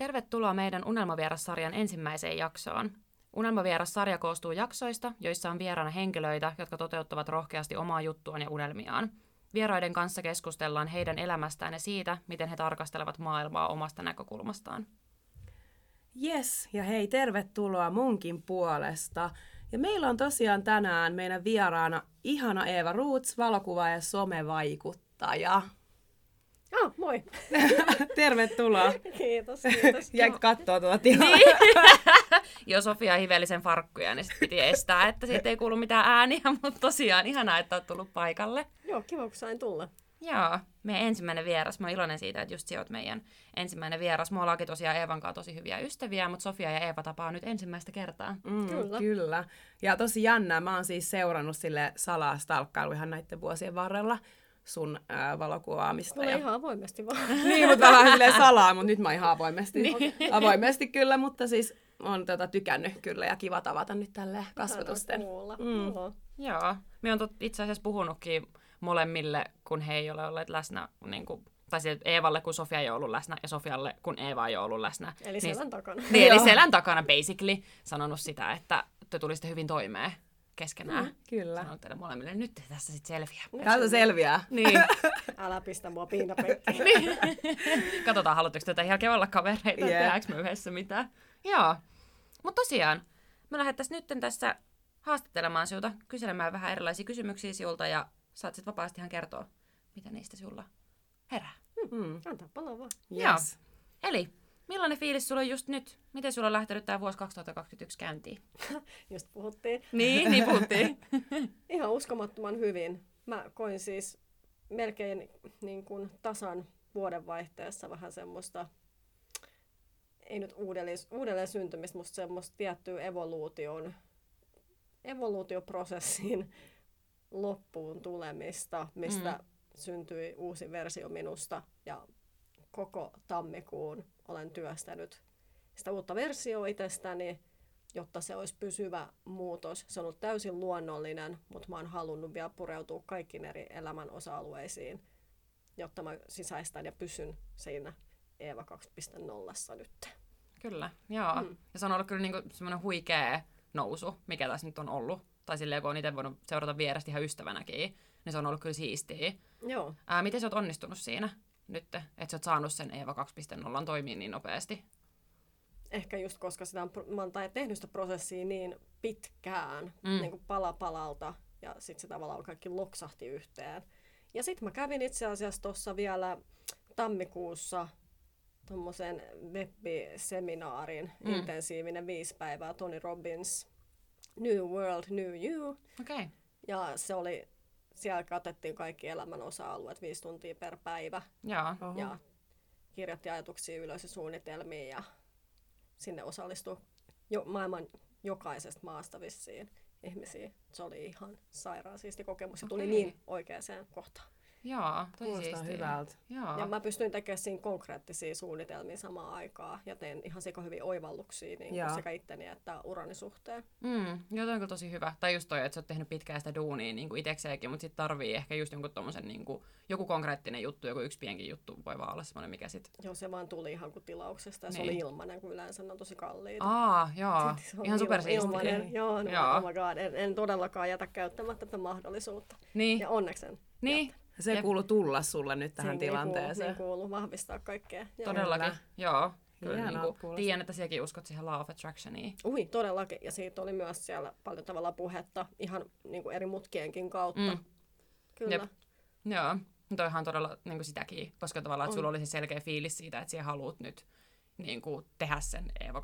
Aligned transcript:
Tervetuloa 0.00 0.54
meidän 0.54 0.84
Unelmavieras-sarjan 0.84 1.74
ensimmäiseen 1.74 2.36
jaksoon. 2.36 2.90
Unelmavieras-sarja 3.36 4.18
koostuu 4.18 4.52
jaksoista, 4.52 5.12
joissa 5.20 5.50
on 5.50 5.58
vieraana 5.58 5.90
henkilöitä, 5.90 6.52
jotka 6.58 6.76
toteuttavat 6.76 7.28
rohkeasti 7.28 7.76
omaa 7.76 8.00
juttuaan 8.00 8.42
ja 8.42 8.50
unelmiaan. 8.50 9.10
Vieraiden 9.54 9.92
kanssa 9.92 10.22
keskustellaan 10.22 10.86
heidän 10.88 11.18
elämästään 11.18 11.72
ja 11.72 11.78
siitä, 11.78 12.18
miten 12.26 12.48
he 12.48 12.56
tarkastelevat 12.56 13.18
maailmaa 13.18 13.68
omasta 13.68 14.02
näkökulmastaan. 14.02 14.86
Yes, 16.22 16.68
ja 16.72 16.82
hei, 16.82 17.08
tervetuloa 17.08 17.90
munkin 17.90 18.42
puolesta. 18.42 19.30
Ja 19.72 19.78
meillä 19.78 20.08
on 20.08 20.16
tosiaan 20.16 20.62
tänään 20.62 21.14
meidän 21.14 21.44
vieraana 21.44 22.02
ihana 22.24 22.66
Eeva 22.66 22.92
Roots, 22.92 23.38
valokuva- 23.38 23.88
ja 23.88 24.00
somevaikuttaja. 24.00 25.62
Ah, 26.84 26.92
moi. 26.96 27.22
tervetuloa. 28.16 28.92
Kiitos, 29.18 29.62
kiitos. 29.82 30.10
Jäi 30.14 30.30
katsoa 30.30 30.80
tuota 30.80 30.98
tilaa. 30.98 31.28
Niin. 31.36 31.56
Jo 32.66 32.82
Sofia 32.82 33.16
hivellisen 33.16 33.60
farkkuja, 33.60 34.14
niin 34.14 34.24
sit 34.24 34.40
piti 34.40 34.60
estää, 34.60 35.08
että 35.08 35.26
siitä 35.26 35.48
ei 35.48 35.56
kuulu 35.56 35.76
mitään 35.76 36.04
ääniä, 36.06 36.40
mutta 36.62 36.80
tosiaan 36.80 37.26
ihanaa, 37.26 37.58
että 37.58 37.76
olet 37.76 37.86
tullut 37.86 38.12
paikalle. 38.12 38.66
Joo, 38.88 39.02
kiva 39.02 39.22
kun 39.22 39.34
sain 39.34 39.58
tulla. 39.58 39.88
Joo, 40.22 40.58
meidän 40.82 41.02
ensimmäinen 41.02 41.44
vieras. 41.44 41.80
Mä 41.80 41.86
oon 41.86 41.94
iloinen 41.94 42.18
siitä, 42.18 42.42
että 42.42 42.54
just 42.54 42.68
sinä 42.68 42.80
oot 42.80 42.90
meidän 42.90 43.22
ensimmäinen 43.56 44.00
vieras. 44.00 44.30
Me 44.30 44.40
ollaankin 44.40 44.66
tosiaan 44.66 44.96
Eevan 44.96 45.20
kanssa 45.20 45.34
tosi 45.34 45.54
hyviä 45.54 45.78
ystäviä, 45.78 46.28
mutta 46.28 46.42
Sofia 46.42 46.70
ja 46.70 46.78
Eeva 46.78 47.02
tapaa 47.02 47.32
nyt 47.32 47.44
ensimmäistä 47.44 47.92
kertaa. 47.92 48.36
Mm, 48.44 48.68
Kyllä. 48.68 48.98
kyllä. 48.98 49.44
Ja 49.82 49.96
tosi 49.96 50.22
jännää, 50.22 50.60
mä 50.60 50.74
oon 50.74 50.84
siis 50.84 51.10
seurannut 51.10 51.56
sille 51.56 51.92
salaa 51.96 52.38
stalkkailu 52.38 52.92
ihan 52.92 53.10
näiden 53.10 53.40
vuosien 53.40 53.74
varrella 53.74 54.18
sun 54.72 55.00
äh, 55.10 55.38
valokuvaamista. 55.38 56.14
Mulla 56.14 56.30
ja... 56.30 56.36
ihan 56.36 56.54
avoimesti 56.54 57.06
vaan. 57.06 57.18
Niin, 57.44 57.68
mutta 57.68 57.86
vähän 57.86 58.10
silleen 58.10 58.32
salaa, 58.32 58.74
mutta 58.74 58.86
nyt 58.86 58.98
mä 58.98 59.12
ihan 59.12 59.30
avoimesti. 59.30 59.82
Niin. 59.82 60.14
Avoimesti 60.30 60.88
kyllä, 60.88 61.16
mutta 61.16 61.46
siis 61.46 61.74
on 62.02 62.26
tota 62.26 62.46
tykännyt 62.46 62.92
kyllä 63.02 63.26
ja 63.26 63.36
kiva 63.36 63.60
tavata 63.60 63.94
nyt 63.94 64.12
tälle 64.12 64.46
kasvatusten. 64.54 65.20
Mm. 65.58 65.86
Joo. 65.94 66.12
Joo, 66.38 66.76
me 67.02 67.12
on 67.12 67.18
tot, 67.18 67.32
itse 67.40 67.62
asiassa 67.62 67.82
puhunutkin 67.82 68.46
molemmille, 68.80 69.44
kun 69.64 69.80
he 69.80 69.94
ei 69.94 70.10
ole 70.10 70.26
olleet 70.26 70.50
läsnä, 70.50 70.88
niin 71.04 71.26
kuin, 71.26 71.44
tai 71.70 71.80
siis 71.80 71.98
Eevalle, 72.04 72.40
kun 72.40 72.54
Sofia 72.54 72.80
ei 72.80 72.90
ole 72.90 72.96
ollut 72.96 73.10
läsnä, 73.10 73.36
ja 73.42 73.48
Sofialle, 73.48 73.96
kun 74.02 74.18
Eeva 74.18 74.48
ei 74.48 74.56
ole 74.56 74.64
ollut 74.64 74.80
läsnä. 74.80 75.12
Eli 75.24 75.38
niin, 75.38 75.54
selän 75.54 75.70
takana. 75.70 76.02
Niin, 76.10 76.32
eli 76.32 76.40
selän 76.40 76.70
takana 76.70 77.02
basically 77.02 77.56
sanonut 77.84 78.20
sitä, 78.20 78.52
että 78.52 78.84
te 79.10 79.18
tulisitte 79.18 79.48
hyvin 79.48 79.66
toimeen 79.66 80.12
keskenään. 80.60 81.04
Mm, 81.04 81.14
Kyllä. 81.30 81.60
Sanonut 81.60 81.80
teille 81.80 81.96
molemmille, 81.96 82.34
nyt 82.34 82.54
te 82.54 82.62
tässä 82.68 82.92
sitten 82.92 83.08
selviää. 83.08 83.64
Täältä 83.64 83.88
selviää. 83.88 84.44
Niin. 84.50 84.80
Älä 85.36 85.60
pistä 85.60 85.90
mua 85.90 86.06
piinapenkkiin. 86.06 86.84
niin. 86.84 87.18
Katsotaan, 88.04 88.36
haluatteko 88.36 88.64
tätä 88.66 88.82
ihan 88.82 88.98
olla 89.14 89.26
kavereita, 89.26 89.86
yeah. 89.86 90.02
tehdäänkö 90.02 90.34
me 90.34 90.40
yhdessä 90.40 90.70
mitään. 90.70 91.10
Joo. 91.44 91.76
Mutta 92.44 92.62
tosiaan, 92.62 93.02
me 93.50 93.58
lähdettäisiin 93.58 94.04
nyt 94.08 94.20
tässä 94.20 94.56
haastattelemaan 95.00 95.66
sinulta, 95.66 95.92
kyselemään 96.08 96.52
vähän 96.52 96.72
erilaisia 96.72 97.04
kysymyksiä 97.04 97.52
sinulta 97.52 97.86
ja 97.86 98.08
saat 98.34 98.54
sitten 98.54 98.72
vapaasti 98.72 99.00
ihan 99.00 99.08
kertoa, 99.08 99.46
mitä 99.94 100.10
niistä 100.10 100.36
sinulla 100.36 100.64
herää. 101.30 101.52
Mm. 101.90 102.20
Antaa 102.26 102.48
palaa 102.54 102.78
vaan. 102.78 102.90
Yes. 103.16 103.58
Eli, 104.02 104.28
millainen 104.70 104.98
fiilis 104.98 105.28
sulla 105.28 105.40
on 105.40 105.48
just 105.48 105.68
nyt? 105.68 105.98
Miten 106.12 106.32
sulla 106.32 106.46
on 106.46 106.52
lähtenyt 106.52 106.86
tämä 106.86 107.00
vuosi 107.00 107.18
2021 107.18 107.98
käyntiin? 107.98 108.42
Just 109.10 109.28
puhuttiin. 109.32 109.82
Niin, 109.92 110.30
niin 110.30 110.44
puhuttiin. 110.44 110.98
Ihan 111.68 111.92
uskomattoman 111.92 112.58
hyvin. 112.58 113.04
Mä 113.26 113.50
koin 113.54 113.80
siis 113.80 114.18
melkein 114.68 115.28
niin 115.62 115.84
kuin 115.84 116.10
tasan 116.22 116.66
vuodenvaihteessa 116.94 117.90
vähän 117.90 118.12
semmoista, 118.12 118.66
ei 120.26 120.38
nyt 120.38 120.54
uudelleen, 120.56 120.98
uudelleen 121.10 121.48
syntymistä, 121.48 121.98
mutta 121.98 122.14
semmoista 122.14 122.54
tiettyä 122.56 123.02
evoluution, 123.02 123.94
evoluutioprosessin 125.04 126.50
loppuun 127.30 128.02
tulemista, 128.02 128.88
mistä 128.94 129.32
mm. 129.32 129.44
syntyi 129.74 130.34
uusi 130.36 130.70
versio 130.70 131.08
minusta. 131.08 131.62
Ja 131.86 132.06
koko 132.70 133.12
tammikuun 133.28 134.04
olen 134.28 134.50
työstänyt 134.50 135.22
sitä 135.80 135.92
uutta 135.92 136.14
versioa 136.14 136.66
itsestäni, 136.66 137.40
jotta 137.94 138.20
se 138.20 138.36
olisi 138.36 138.56
pysyvä 138.60 139.08
muutos. 139.24 139.84
Se 139.88 140.00
on 140.00 140.04
ollut 140.04 140.20
täysin 140.20 140.60
luonnollinen, 140.60 141.38
mutta 141.48 141.68
mä 141.68 141.76
oon 141.76 141.86
halunnut 141.86 142.34
vielä 142.34 142.48
pureutua 142.48 143.02
kaikkiin 143.06 143.44
eri 143.44 143.66
elämän 143.70 144.10
osa-alueisiin, 144.10 145.00
jotta 145.76 146.02
mä 146.02 146.18
sisäistän 146.28 146.86
ja 146.86 146.92
pysyn 146.92 147.38
siinä 147.56 147.92
Eeva 148.40 148.64
2.0 149.70 149.76
nyt. 149.76 150.08
Kyllä, 150.62 150.90
joo. 151.08 151.34
Mm. 151.34 151.48
Mm. 151.48 151.56
Ja 151.74 151.78
se 151.80 151.86
on 151.86 151.92
ollut 151.92 152.06
kyllä 152.06 152.22
niinku 152.22 152.42
semmoinen 152.52 152.82
huikea 152.82 153.40
nousu, 153.74 154.14
mikä 154.26 154.48
tässä 154.48 154.66
nyt 154.66 154.78
on 154.78 154.88
ollut. 154.88 155.22
Tai 155.46 155.58
silleen, 155.58 155.82
kun 155.82 155.90
on 155.90 155.96
itse 155.96 156.14
voinut 156.14 156.38
seurata 156.46 156.76
vierestä 156.76 157.10
ihan 157.10 157.22
ystävänäkin, 157.22 157.96
niin 158.24 158.32
se 158.32 158.38
on 158.38 158.46
ollut 158.46 158.60
kyllä 158.60 158.72
siistiä. 158.72 159.32
Joo. 159.66 159.94
Ää, 160.06 160.22
miten 160.22 160.40
sä 160.40 160.46
oot 160.46 160.54
onnistunut 160.54 160.98
siinä 160.98 161.28
nyt, 161.72 161.84
että 161.94 162.02
sä 162.30 162.36
oot 162.36 162.44
saanut 162.44 162.72
sen 162.72 162.90
Eeva 162.94 163.14
2.0 163.80 163.84
toimia 163.84 164.16
niin 164.16 164.30
nopeasti? 164.30 164.84
Ehkä 165.90 166.18
just 166.18 166.38
koska 166.38 166.64
sitä 166.64 166.82
on, 166.82 166.90
mä 167.06 167.22
oon 167.22 167.32
tehnyt 167.52 167.76
sitä 167.76 167.88
prosessia 167.88 168.44
niin 168.44 168.76
pitkään, 169.02 169.92
Mm. 170.02 170.10
niin 170.10 170.30
kuin 170.30 170.42
pala 170.46 170.72
palalta, 170.72 171.34
ja 171.62 171.74
sitten 171.78 172.00
se 172.00 172.08
tavallaan 172.08 172.42
kaikki 172.42 172.68
loksahti 172.68 173.26
yhteen. 173.26 173.82
Ja 174.34 174.42
sitten 174.42 174.64
mä 174.66 174.70
kävin 174.70 175.02
itse 175.02 175.26
asiassa 175.26 175.62
tuossa 175.62 175.96
vielä 175.96 176.38
tammikuussa 176.96 177.88
tuommoisen 178.66 179.22
web-seminaarin, 179.52 181.12
Mm. 181.24 181.34
intensiivinen 181.34 182.06
viisi 182.06 182.34
päivää, 182.34 182.74
Tony 182.74 182.98
Robbins, 182.98 183.66
New 184.40 184.58
World, 184.58 185.04
New 185.10 185.44
You. 185.44 185.68
Okei. 186.00 186.16
Okay. 186.16 186.26
Ja 186.68 186.92
se 186.96 187.14
oli, 187.14 187.48
siellä 188.00 188.24
katettiin 188.24 188.74
kaikki 188.74 189.08
elämän 189.08 189.42
osa-alueet 189.42 190.02
viisi 190.02 190.22
tuntia 190.22 190.54
per 190.54 190.76
päivä. 190.76 191.22
Oho. 191.82 191.98
Ja 191.98 192.18
kirjoitti 192.92 193.30
ajatuksia 193.30 193.82
ylös 193.82 194.02
ja 194.02 194.08
suunnitelmia 194.08 194.88
ja 194.88 195.02
sinne 195.98 196.24
osallistui 196.24 196.76
jo, 197.30 197.44
maailman 197.44 197.86
jokaisesta 198.22 198.80
maasta 198.82 199.20
vissiin 199.20 199.70
ihmisiä. 200.02 200.50
Se 200.72 200.82
oli 200.82 201.06
ihan 201.06 201.38
sairaan 201.50 201.98
siisti 201.98 202.24
kokemus 202.24 202.62
ja 202.62 202.68
tuli 202.68 202.82
Okei. 202.82 202.94
niin 202.94 203.20
oikeaan 203.26 203.62
kohtaan. 203.90 204.28
Joo, 204.64 204.82
tosi 205.18 205.24
Kuulostaa 205.30 205.42
siistiä. 205.56 205.72
hyvältä. 205.76 206.14
Joo. 206.28 206.58
Ja 206.58 206.66
mä 206.66 206.80
pystyin 206.80 207.10
tekemään 207.10 207.38
siinä 207.38 207.60
konkreettisia 207.62 208.34
suunnitelmia 208.34 208.96
samaan 208.96 209.34
aikaan 209.34 209.80
ja 209.86 209.96
tein 209.96 210.20
ihan 210.24 210.42
sika 210.42 210.60
hyvin 210.62 210.82
oivalluksia 210.82 211.56
niin 211.58 211.74
kuin 211.74 211.94
sekä 211.94 212.10
itteni 212.10 212.46
että 212.46 212.80
urani 212.84 213.14
suhteen. 213.14 213.64
Mm, 213.80 214.06
joo, 214.30 214.46
toi 214.46 214.48
on 214.52 214.58
kyllä 214.58 214.66
tosi 214.68 214.90
hyvä. 214.90 215.12
Tai 215.20 215.34
just 215.34 215.48
toi, 215.48 215.60
että 215.64 215.74
sä 215.74 215.80
oot 215.80 215.86
tehnyt 215.86 216.08
pitkään 216.08 216.40
sitä 216.40 216.54
duunia 216.54 216.92
niin 216.92 217.08
kuin 217.08 217.18
itekseenkin, 217.20 217.70
mutta 217.70 217.80
sit 217.80 217.96
tarvii 217.96 218.34
ehkä 218.34 218.54
just 218.54 218.72
jonkun 218.72 218.90
tommosen 218.90 219.28
niin 219.28 219.44
kuin, 219.44 219.62
joku 219.88 220.04
konkreettinen 220.06 220.62
juttu, 220.62 220.86
joku 220.86 221.00
yksi 221.00 221.18
pienkin 221.18 221.48
juttu 221.48 221.76
voi 221.86 221.98
vaan 221.98 222.12
olla 222.12 222.22
semmoinen, 222.22 222.50
mikä 222.50 222.68
sit... 222.68 222.90
Joo, 223.04 223.14
se 223.14 223.30
vaan 223.30 223.48
tuli 223.48 223.72
ihan 223.72 223.92
kuin 223.92 224.04
tilauksesta 224.04 224.66
ja 224.66 224.72
se 224.72 224.78
Niin. 224.78 224.90
oli 224.90 224.98
ilmanen, 224.98 225.40
kun 225.40 225.52
yleensä 225.52 225.82
ne 225.82 225.92
on 225.92 225.98
tosi 225.98 226.16
kalliita. 226.16 226.64
Aa, 226.64 227.10
joo. 227.16 227.54
Se 227.70 227.76
Ihan 227.84 227.96
il- 227.98 228.02
supersiistiä. 228.02 228.40
ilmanen. 228.48 228.92
Joo, 228.92 229.22
no, 229.22 229.30
Joo. 229.30 229.56
oh 229.56 229.62
my 229.66 229.74
god, 229.74 229.96
en, 229.96 230.16
en 230.16 230.34
todellakaan 230.34 230.88
jätä 230.90 231.06
käyttämättä 231.06 231.66
tätä 231.66 231.78
mahdollisuutta. 231.78 232.56
Niin, 232.74 232.98
Ja 232.98 233.08
onneksi 233.08 233.46
en. 233.46 233.58
niin. 233.80 234.14
Se 234.40 234.52
Jep. 234.54 234.62
kuuluu 234.62 234.82
tulla 234.82 235.22
sulle 235.22 235.56
nyt 235.56 235.74
tähän 235.74 235.98
Kuuluu, 235.98 236.08
tilanteeseen. 236.10 236.68
niin 236.68 236.76
kuuluu 236.76 237.10
vahvistaa 237.10 237.58
kaikkea. 237.58 238.06
Joo. 238.18 238.24
Todellakin, 238.34 238.64
Kyllä. 238.70 238.78
joo. 238.96 239.32
Kyllä 239.60 239.90
niin 239.90 240.14
kuin, 240.20 240.36
tiedän, 240.36 240.60
että 240.60 240.72
sinäkin 240.72 241.02
uskot 241.02 241.26
siihen 241.26 241.46
law 241.46 241.60
of 241.60 241.70
attractioniin. 241.70 242.34
Ui, 242.44 242.66
todellakin. 242.66 243.18
Ja 243.22 243.32
siitä 243.32 243.62
oli 243.62 243.72
myös 243.72 244.06
siellä 244.06 244.32
paljon 244.44 244.64
tavalla 244.64 244.92
puhetta 244.92 245.46
ihan 245.58 245.84
niin 246.04 246.22
kuin 246.22 246.36
eri 246.36 246.46
mutkienkin 246.46 247.10
kautta. 247.10 247.40
Mm. 247.54 247.58
Kyllä. 248.34 248.54
Jep. 248.54 248.62
Joo, 249.24 249.54
no 249.90 249.96
toihan 249.96 250.18
on 250.18 250.24
todella 250.24 250.58
niin 250.64 250.78
kuin 250.78 250.84
sitäkin, 250.84 251.32
koska 251.40 251.62
tavallaan, 251.62 251.88
että 251.88 251.94
sulla 251.94 252.08
oli 252.08 252.18
se 252.18 252.26
selkeä 252.26 252.60
fiilis 252.60 252.98
siitä, 252.98 253.18
että 253.20 253.30
sinä 253.30 253.42
haluat 253.42 253.80
nyt 253.80 254.06
niin 254.58 254.80
kuin, 254.82 255.06
tehdä 255.18 255.40
sen 255.40 255.64
Eeva 255.80 256.00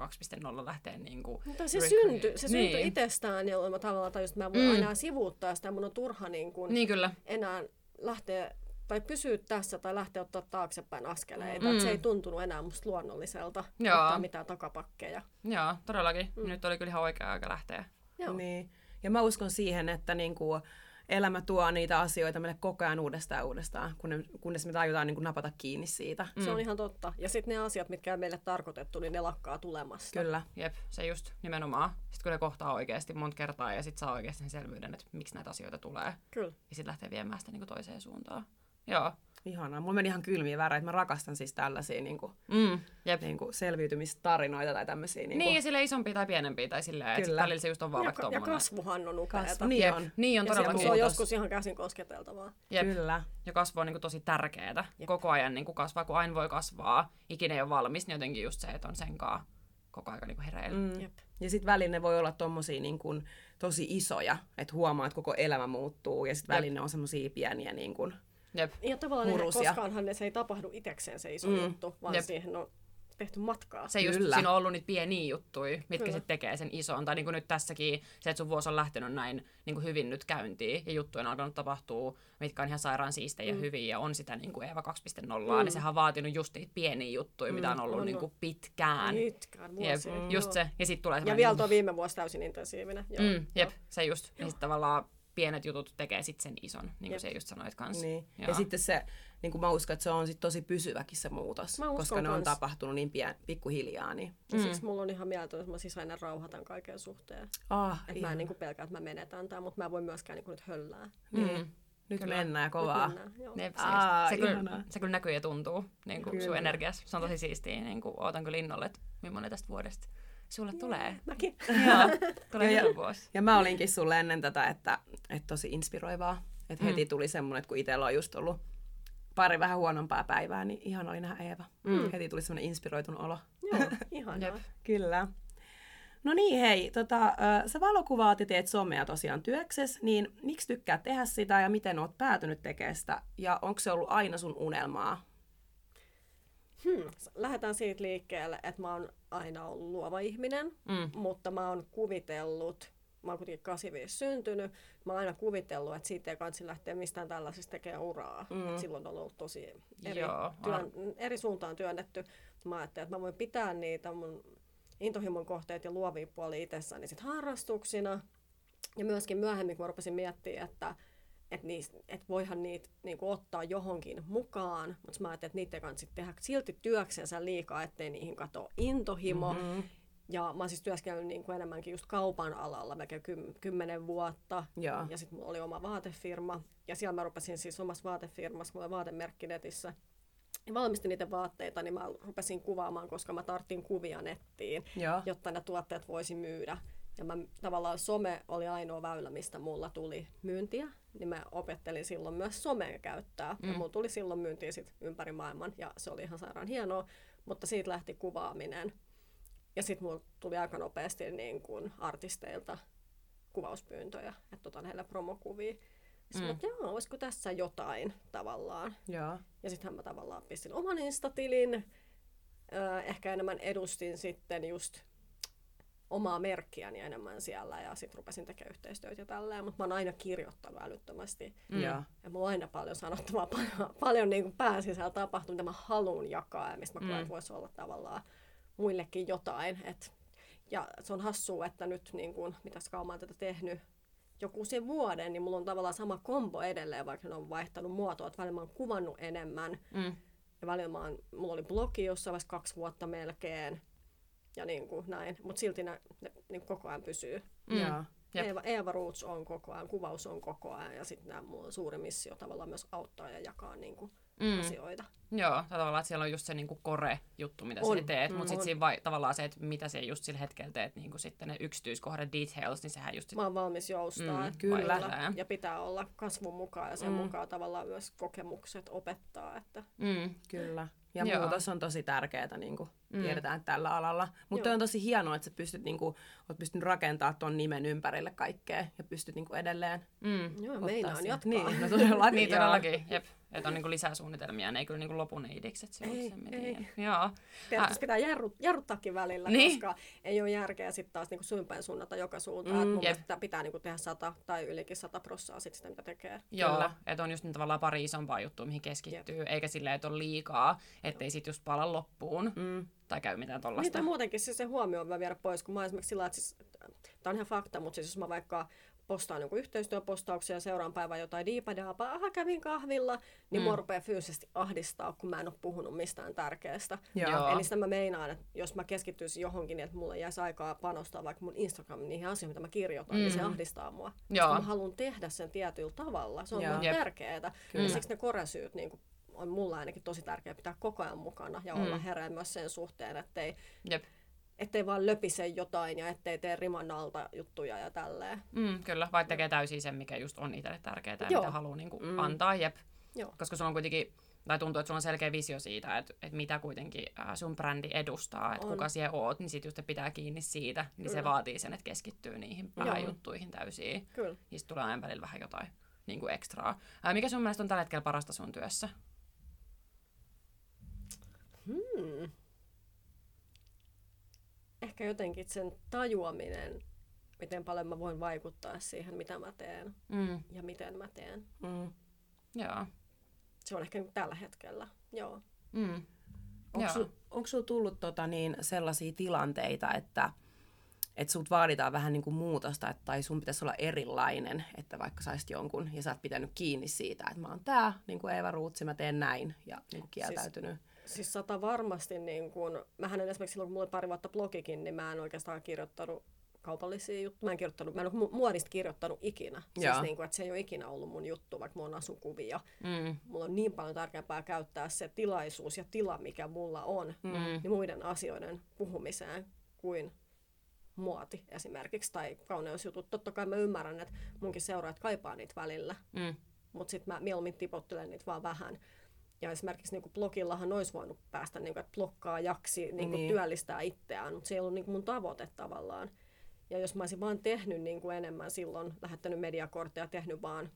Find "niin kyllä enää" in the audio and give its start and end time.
6.74-7.64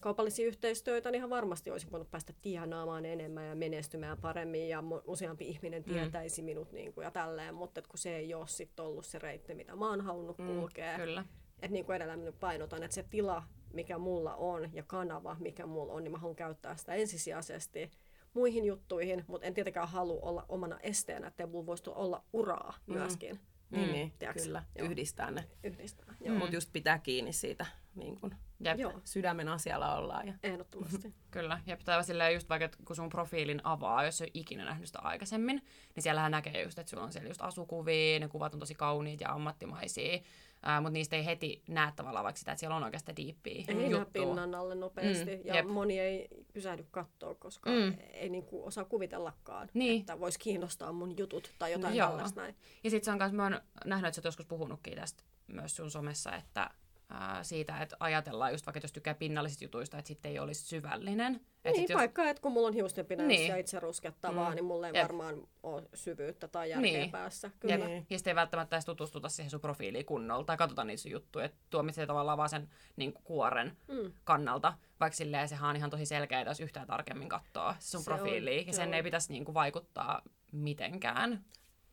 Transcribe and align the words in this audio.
kaupallisia 0.00 0.46
yhteistyötä, 0.46 1.10
niin 1.10 1.18
ihan 1.18 1.30
varmasti 1.30 1.70
olisin 1.70 1.90
voinut 1.90 2.10
päästä 2.10 2.32
tienaamaan 2.42 3.06
enemmän 3.06 3.48
ja 3.48 3.54
menestymään 3.54 4.18
paremmin 4.18 4.68
ja 4.68 4.82
useampi 5.06 5.48
ihminen 5.48 5.84
tietäisi 5.84 6.42
minut 6.42 6.72
niin 6.72 6.92
kuin, 6.94 7.04
ja 7.04 7.10
tälleen, 7.10 7.54
mutta 7.54 7.82
kun 7.82 7.98
se 7.98 8.16
ei 8.16 8.34
ole 8.34 8.46
sitten 8.46 8.84
ollut 8.84 9.06
se 9.06 9.18
reitti, 9.18 9.54
mitä 9.54 9.76
mä 9.76 9.88
oon 9.88 10.00
halunnut 10.00 10.36
kulkea. 10.36 10.96
Kyllä. 10.96 11.24
Että 11.54 11.72
niin 11.72 11.84
kuin 11.84 11.96
edellä 11.96 12.32
painotan, 12.40 12.82
että 12.82 12.94
se 12.94 13.02
tila, 13.10 13.42
mikä 13.74 13.98
mulla 13.98 14.34
on 14.34 14.70
ja 14.72 14.82
kanava, 14.82 15.36
mikä 15.40 15.66
mulla 15.66 15.92
on, 15.92 16.04
niin 16.04 16.12
mä 16.12 16.18
haluan 16.18 16.36
käyttää 16.36 16.76
sitä 16.76 16.94
ensisijaisesti 16.94 17.90
muihin 18.34 18.64
juttuihin, 18.64 19.24
mutta 19.26 19.46
en 19.46 19.54
tietenkään 19.54 19.88
halua 19.88 20.20
olla 20.22 20.44
omana 20.48 20.78
esteenä, 20.82 21.26
että 21.26 21.46
mulla 21.46 21.66
voisi 21.66 21.90
olla 21.90 22.24
uraa 22.32 22.74
myöskin 22.86 23.30
Niin, 23.70 23.86
Mm. 23.86 23.92
niin 23.92 24.12
Tiedätkö? 24.18 24.42
kyllä, 24.42 24.62
Joo. 24.78 24.86
yhdistää 24.88 25.30
ne. 25.30 25.44
yhdistää. 25.64 26.06
Mm. 26.20 26.26
Joo, 26.26 26.34
Mutta 26.38 26.54
just 26.56 26.72
pitää 26.72 26.98
kiinni 26.98 27.32
siitä, 27.32 27.66
niin 27.94 28.20
kun 28.20 28.34
Jep. 28.64 28.78
Joo. 28.78 28.92
sydämen 29.04 29.48
asialla 29.48 29.96
ollaan. 29.96 30.26
Ja... 30.28 30.34
ehdottomasti. 30.42 31.14
Kyllä, 31.30 31.60
ja 31.66 31.76
pitää 31.76 32.02
silleen 32.02 32.34
just 32.34 32.48
vaikka, 32.48 32.68
kun 32.84 32.96
sun 32.96 33.08
profiilin 33.08 33.60
avaa, 33.64 34.04
jos 34.04 34.20
ei 34.20 34.24
ole 34.24 34.30
ikinä 34.34 34.64
nähnyt 34.64 34.86
sitä 34.86 34.98
aikaisemmin, 34.98 35.56
niin 35.94 36.02
siellähän 36.02 36.30
näkee 36.32 36.62
just, 36.62 36.78
että 36.78 36.90
sulla 36.90 37.02
on 37.02 37.12
siellä 37.12 37.28
just 37.30 37.42
asukuvia, 37.42 38.20
ne 38.20 38.28
kuvat 38.28 38.54
on 38.54 38.60
tosi 38.60 38.74
kauniita 38.74 39.24
ja 39.24 39.32
ammattimaisia, 39.32 40.18
ää, 40.64 40.80
mutta 40.80 40.92
niistä 40.92 41.16
ei 41.16 41.24
heti 41.26 41.62
näe 41.68 41.92
tavallaan 41.96 42.24
vaikka 42.24 42.38
sitä, 42.38 42.52
että 42.52 42.60
siellä 42.60 42.76
on 42.76 42.84
oikeastaan 42.84 43.16
diippiä 43.16 43.64
Ei 43.68 43.90
juttua. 43.90 44.04
pinnan 44.22 44.54
alle 44.54 44.74
nopeasti 44.74 45.36
Mm, 45.36 45.42
ja 45.44 45.54
jep. 45.54 45.66
moni 45.66 45.98
ei 46.00 46.28
pysähdy 46.52 46.86
katsoa, 46.90 47.34
koska 47.34 47.70
Mm. 47.70 47.94
ei 48.12 48.28
niinku 48.28 48.66
osaa 48.66 48.84
kuvitellakaan, 48.84 49.70
Niin. 49.74 50.00
että 50.00 50.20
voisi 50.20 50.38
kiinnostaa 50.38 50.92
mun 50.92 51.18
jutut 51.18 51.52
tai 51.58 51.72
jotain 51.72 51.94
Joo. 51.96 52.08
tällaista 52.08 52.40
näin. 52.40 52.54
Ja 52.84 52.90
sitten 52.90 53.04
se 53.04 53.10
on 53.10 53.18
myös, 53.18 53.32
mä 53.32 53.42
oon 53.42 53.60
nähnyt, 53.84 54.08
että 54.08 54.14
sä 54.14 54.20
oot 54.20 54.24
joskus 54.24 54.46
puhunutkin 54.46 54.94
tästä 54.96 55.22
myös 55.46 55.76
sun 55.76 55.90
somessa, 55.90 56.36
että 56.36 56.70
ää, 57.10 57.42
siitä, 57.42 57.78
että 57.82 57.96
ajatellaan 58.00 58.52
just 58.52 58.66
vaikka, 58.66 58.80
jos 58.82 58.92
tykkää 58.92 59.14
pinnallisista 59.14 59.64
jutuista, 59.64 59.98
että 59.98 60.08
sitten 60.08 60.30
ei 60.30 60.38
olisi 60.38 60.62
syvällinen. 60.66 61.34
Et 61.64 61.72
Niin, 61.72 61.82
sit 61.82 61.88
jos, 61.90 61.98
vaikka 61.98 62.24
että 62.30 62.40
kun 62.40 62.52
mulla 62.52 62.68
on 62.68 62.74
hiustenpidennys 62.74 63.38
Niin. 63.38 63.48
ja 63.48 63.56
itse 63.56 63.80
ruskettavaa, 63.80 64.50
Mm. 64.50 64.54
niin 64.54 64.64
mulla 64.64 64.86
ei 64.88 64.92
Jep. 64.94 65.02
varmaan 65.02 65.48
ole 65.62 65.82
syvyyttä 65.94 66.48
tai 66.48 66.70
järkeä 66.70 66.92
Niin. 66.92 67.10
päässä. 67.10 67.48
Jep. 67.48 67.60
Kyllä. 67.60 67.86
Niin. 67.86 68.06
Ja 68.10 68.18
sitten 68.18 68.30
ei 68.30 68.34
välttämättä 68.34 68.76
edes 68.76 68.84
tutustuta 68.84 69.28
siihen 69.28 69.50
sun 69.50 69.60
profiiliin 69.60 70.06
kunnolla 70.06 70.44
tai 70.44 70.56
katsota 70.56 70.84
niitä 70.84 71.02
sun 71.02 71.10
juttuja. 71.12 71.44
Että 71.44 71.58
tuomitsee 71.70 72.06
tavallaan 72.06 72.38
vaan 72.38 72.48
sen 72.48 72.68
niin 72.96 73.12
kuin 73.12 73.24
kuoren 73.24 73.76
Mm. 73.88 74.12
kannalta, 74.24 74.74
vaikka 75.00 75.16
silleen 75.16 75.48
sehän 75.48 75.70
on 75.70 75.76
ihan 75.76 75.90
tosi 75.90 76.06
selkeä, 76.06 76.42
jos 76.42 76.60
yhtään 76.60 76.86
tarkemmin 76.86 77.28
katsoo 77.28 77.74
sun 77.78 78.02
Se 78.02 78.10
on, 78.10 78.16
profiiliin. 78.18 78.66
Ja 78.66 78.72
se 78.72 78.76
sen 78.76 78.88
on. 78.88 78.94
ei 78.94 79.02
pitäisi 79.02 79.32
niin 79.32 79.44
kuin 79.44 79.54
vaikuttaa 79.54 80.22
mitenkään. 80.52 81.44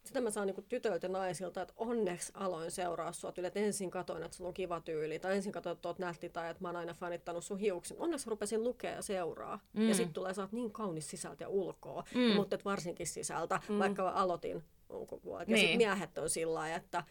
Sitä 0.03 0.21
mä 0.21 0.29
saan 0.29 0.47
niinku 0.47 0.61
tytöiltä 0.61 1.05
ja 1.07 1.11
naisilta, 1.11 1.61
että 1.61 1.73
onneksi 1.77 2.31
aloin 2.35 2.71
seuraa 2.71 3.11
sua. 3.11 3.31
Tyyli, 3.31 3.47
että 3.47 3.59
ensin 3.59 3.91
katoin, 3.91 4.23
että 4.23 4.37
sulla 4.37 4.47
on 4.47 4.53
kiva 4.53 4.81
tyyli, 4.81 5.19
tai 5.19 5.35
ensin 5.35 5.51
katoin, 5.51 5.75
että 5.75 5.87
oot 5.87 5.99
nätti, 5.99 6.29
tai 6.29 6.49
että 6.49 6.63
mä 6.63 6.67
oon 6.67 6.75
aina 6.75 6.93
fanittanut 6.93 7.43
sun 7.43 7.57
hiuksia. 7.57 7.97
Onneksi 7.99 8.29
rupesin 8.29 8.63
lukea 8.63 8.91
ja 8.95 9.01
seuraa. 9.01 9.59
Mm. 9.73 9.89
Ja 9.89 9.95
sitten 9.95 10.13
tulee, 10.13 10.33
sä 10.33 10.41
oot 10.41 10.51
niin 10.51 10.71
kaunis 10.71 11.09
sisältä 11.09 11.43
ja 11.43 11.49
ulkoa, 11.49 12.03
mm. 12.15 12.35
mutta 12.35 12.55
et 12.55 12.65
varsinkin 12.65 13.07
sisältä, 13.07 13.59
mm. 13.69 13.79
vaikka 13.79 14.09
aloitin 14.09 14.63
ulkopuolelta. 14.89 15.51
Ja 15.51 15.55
Niin. 15.55 15.61
sitten 15.67 15.77
miehet 15.77 16.17
on 16.17 16.29
sillä 16.29 16.53
lailla, 16.53 16.77
että 16.77 17.03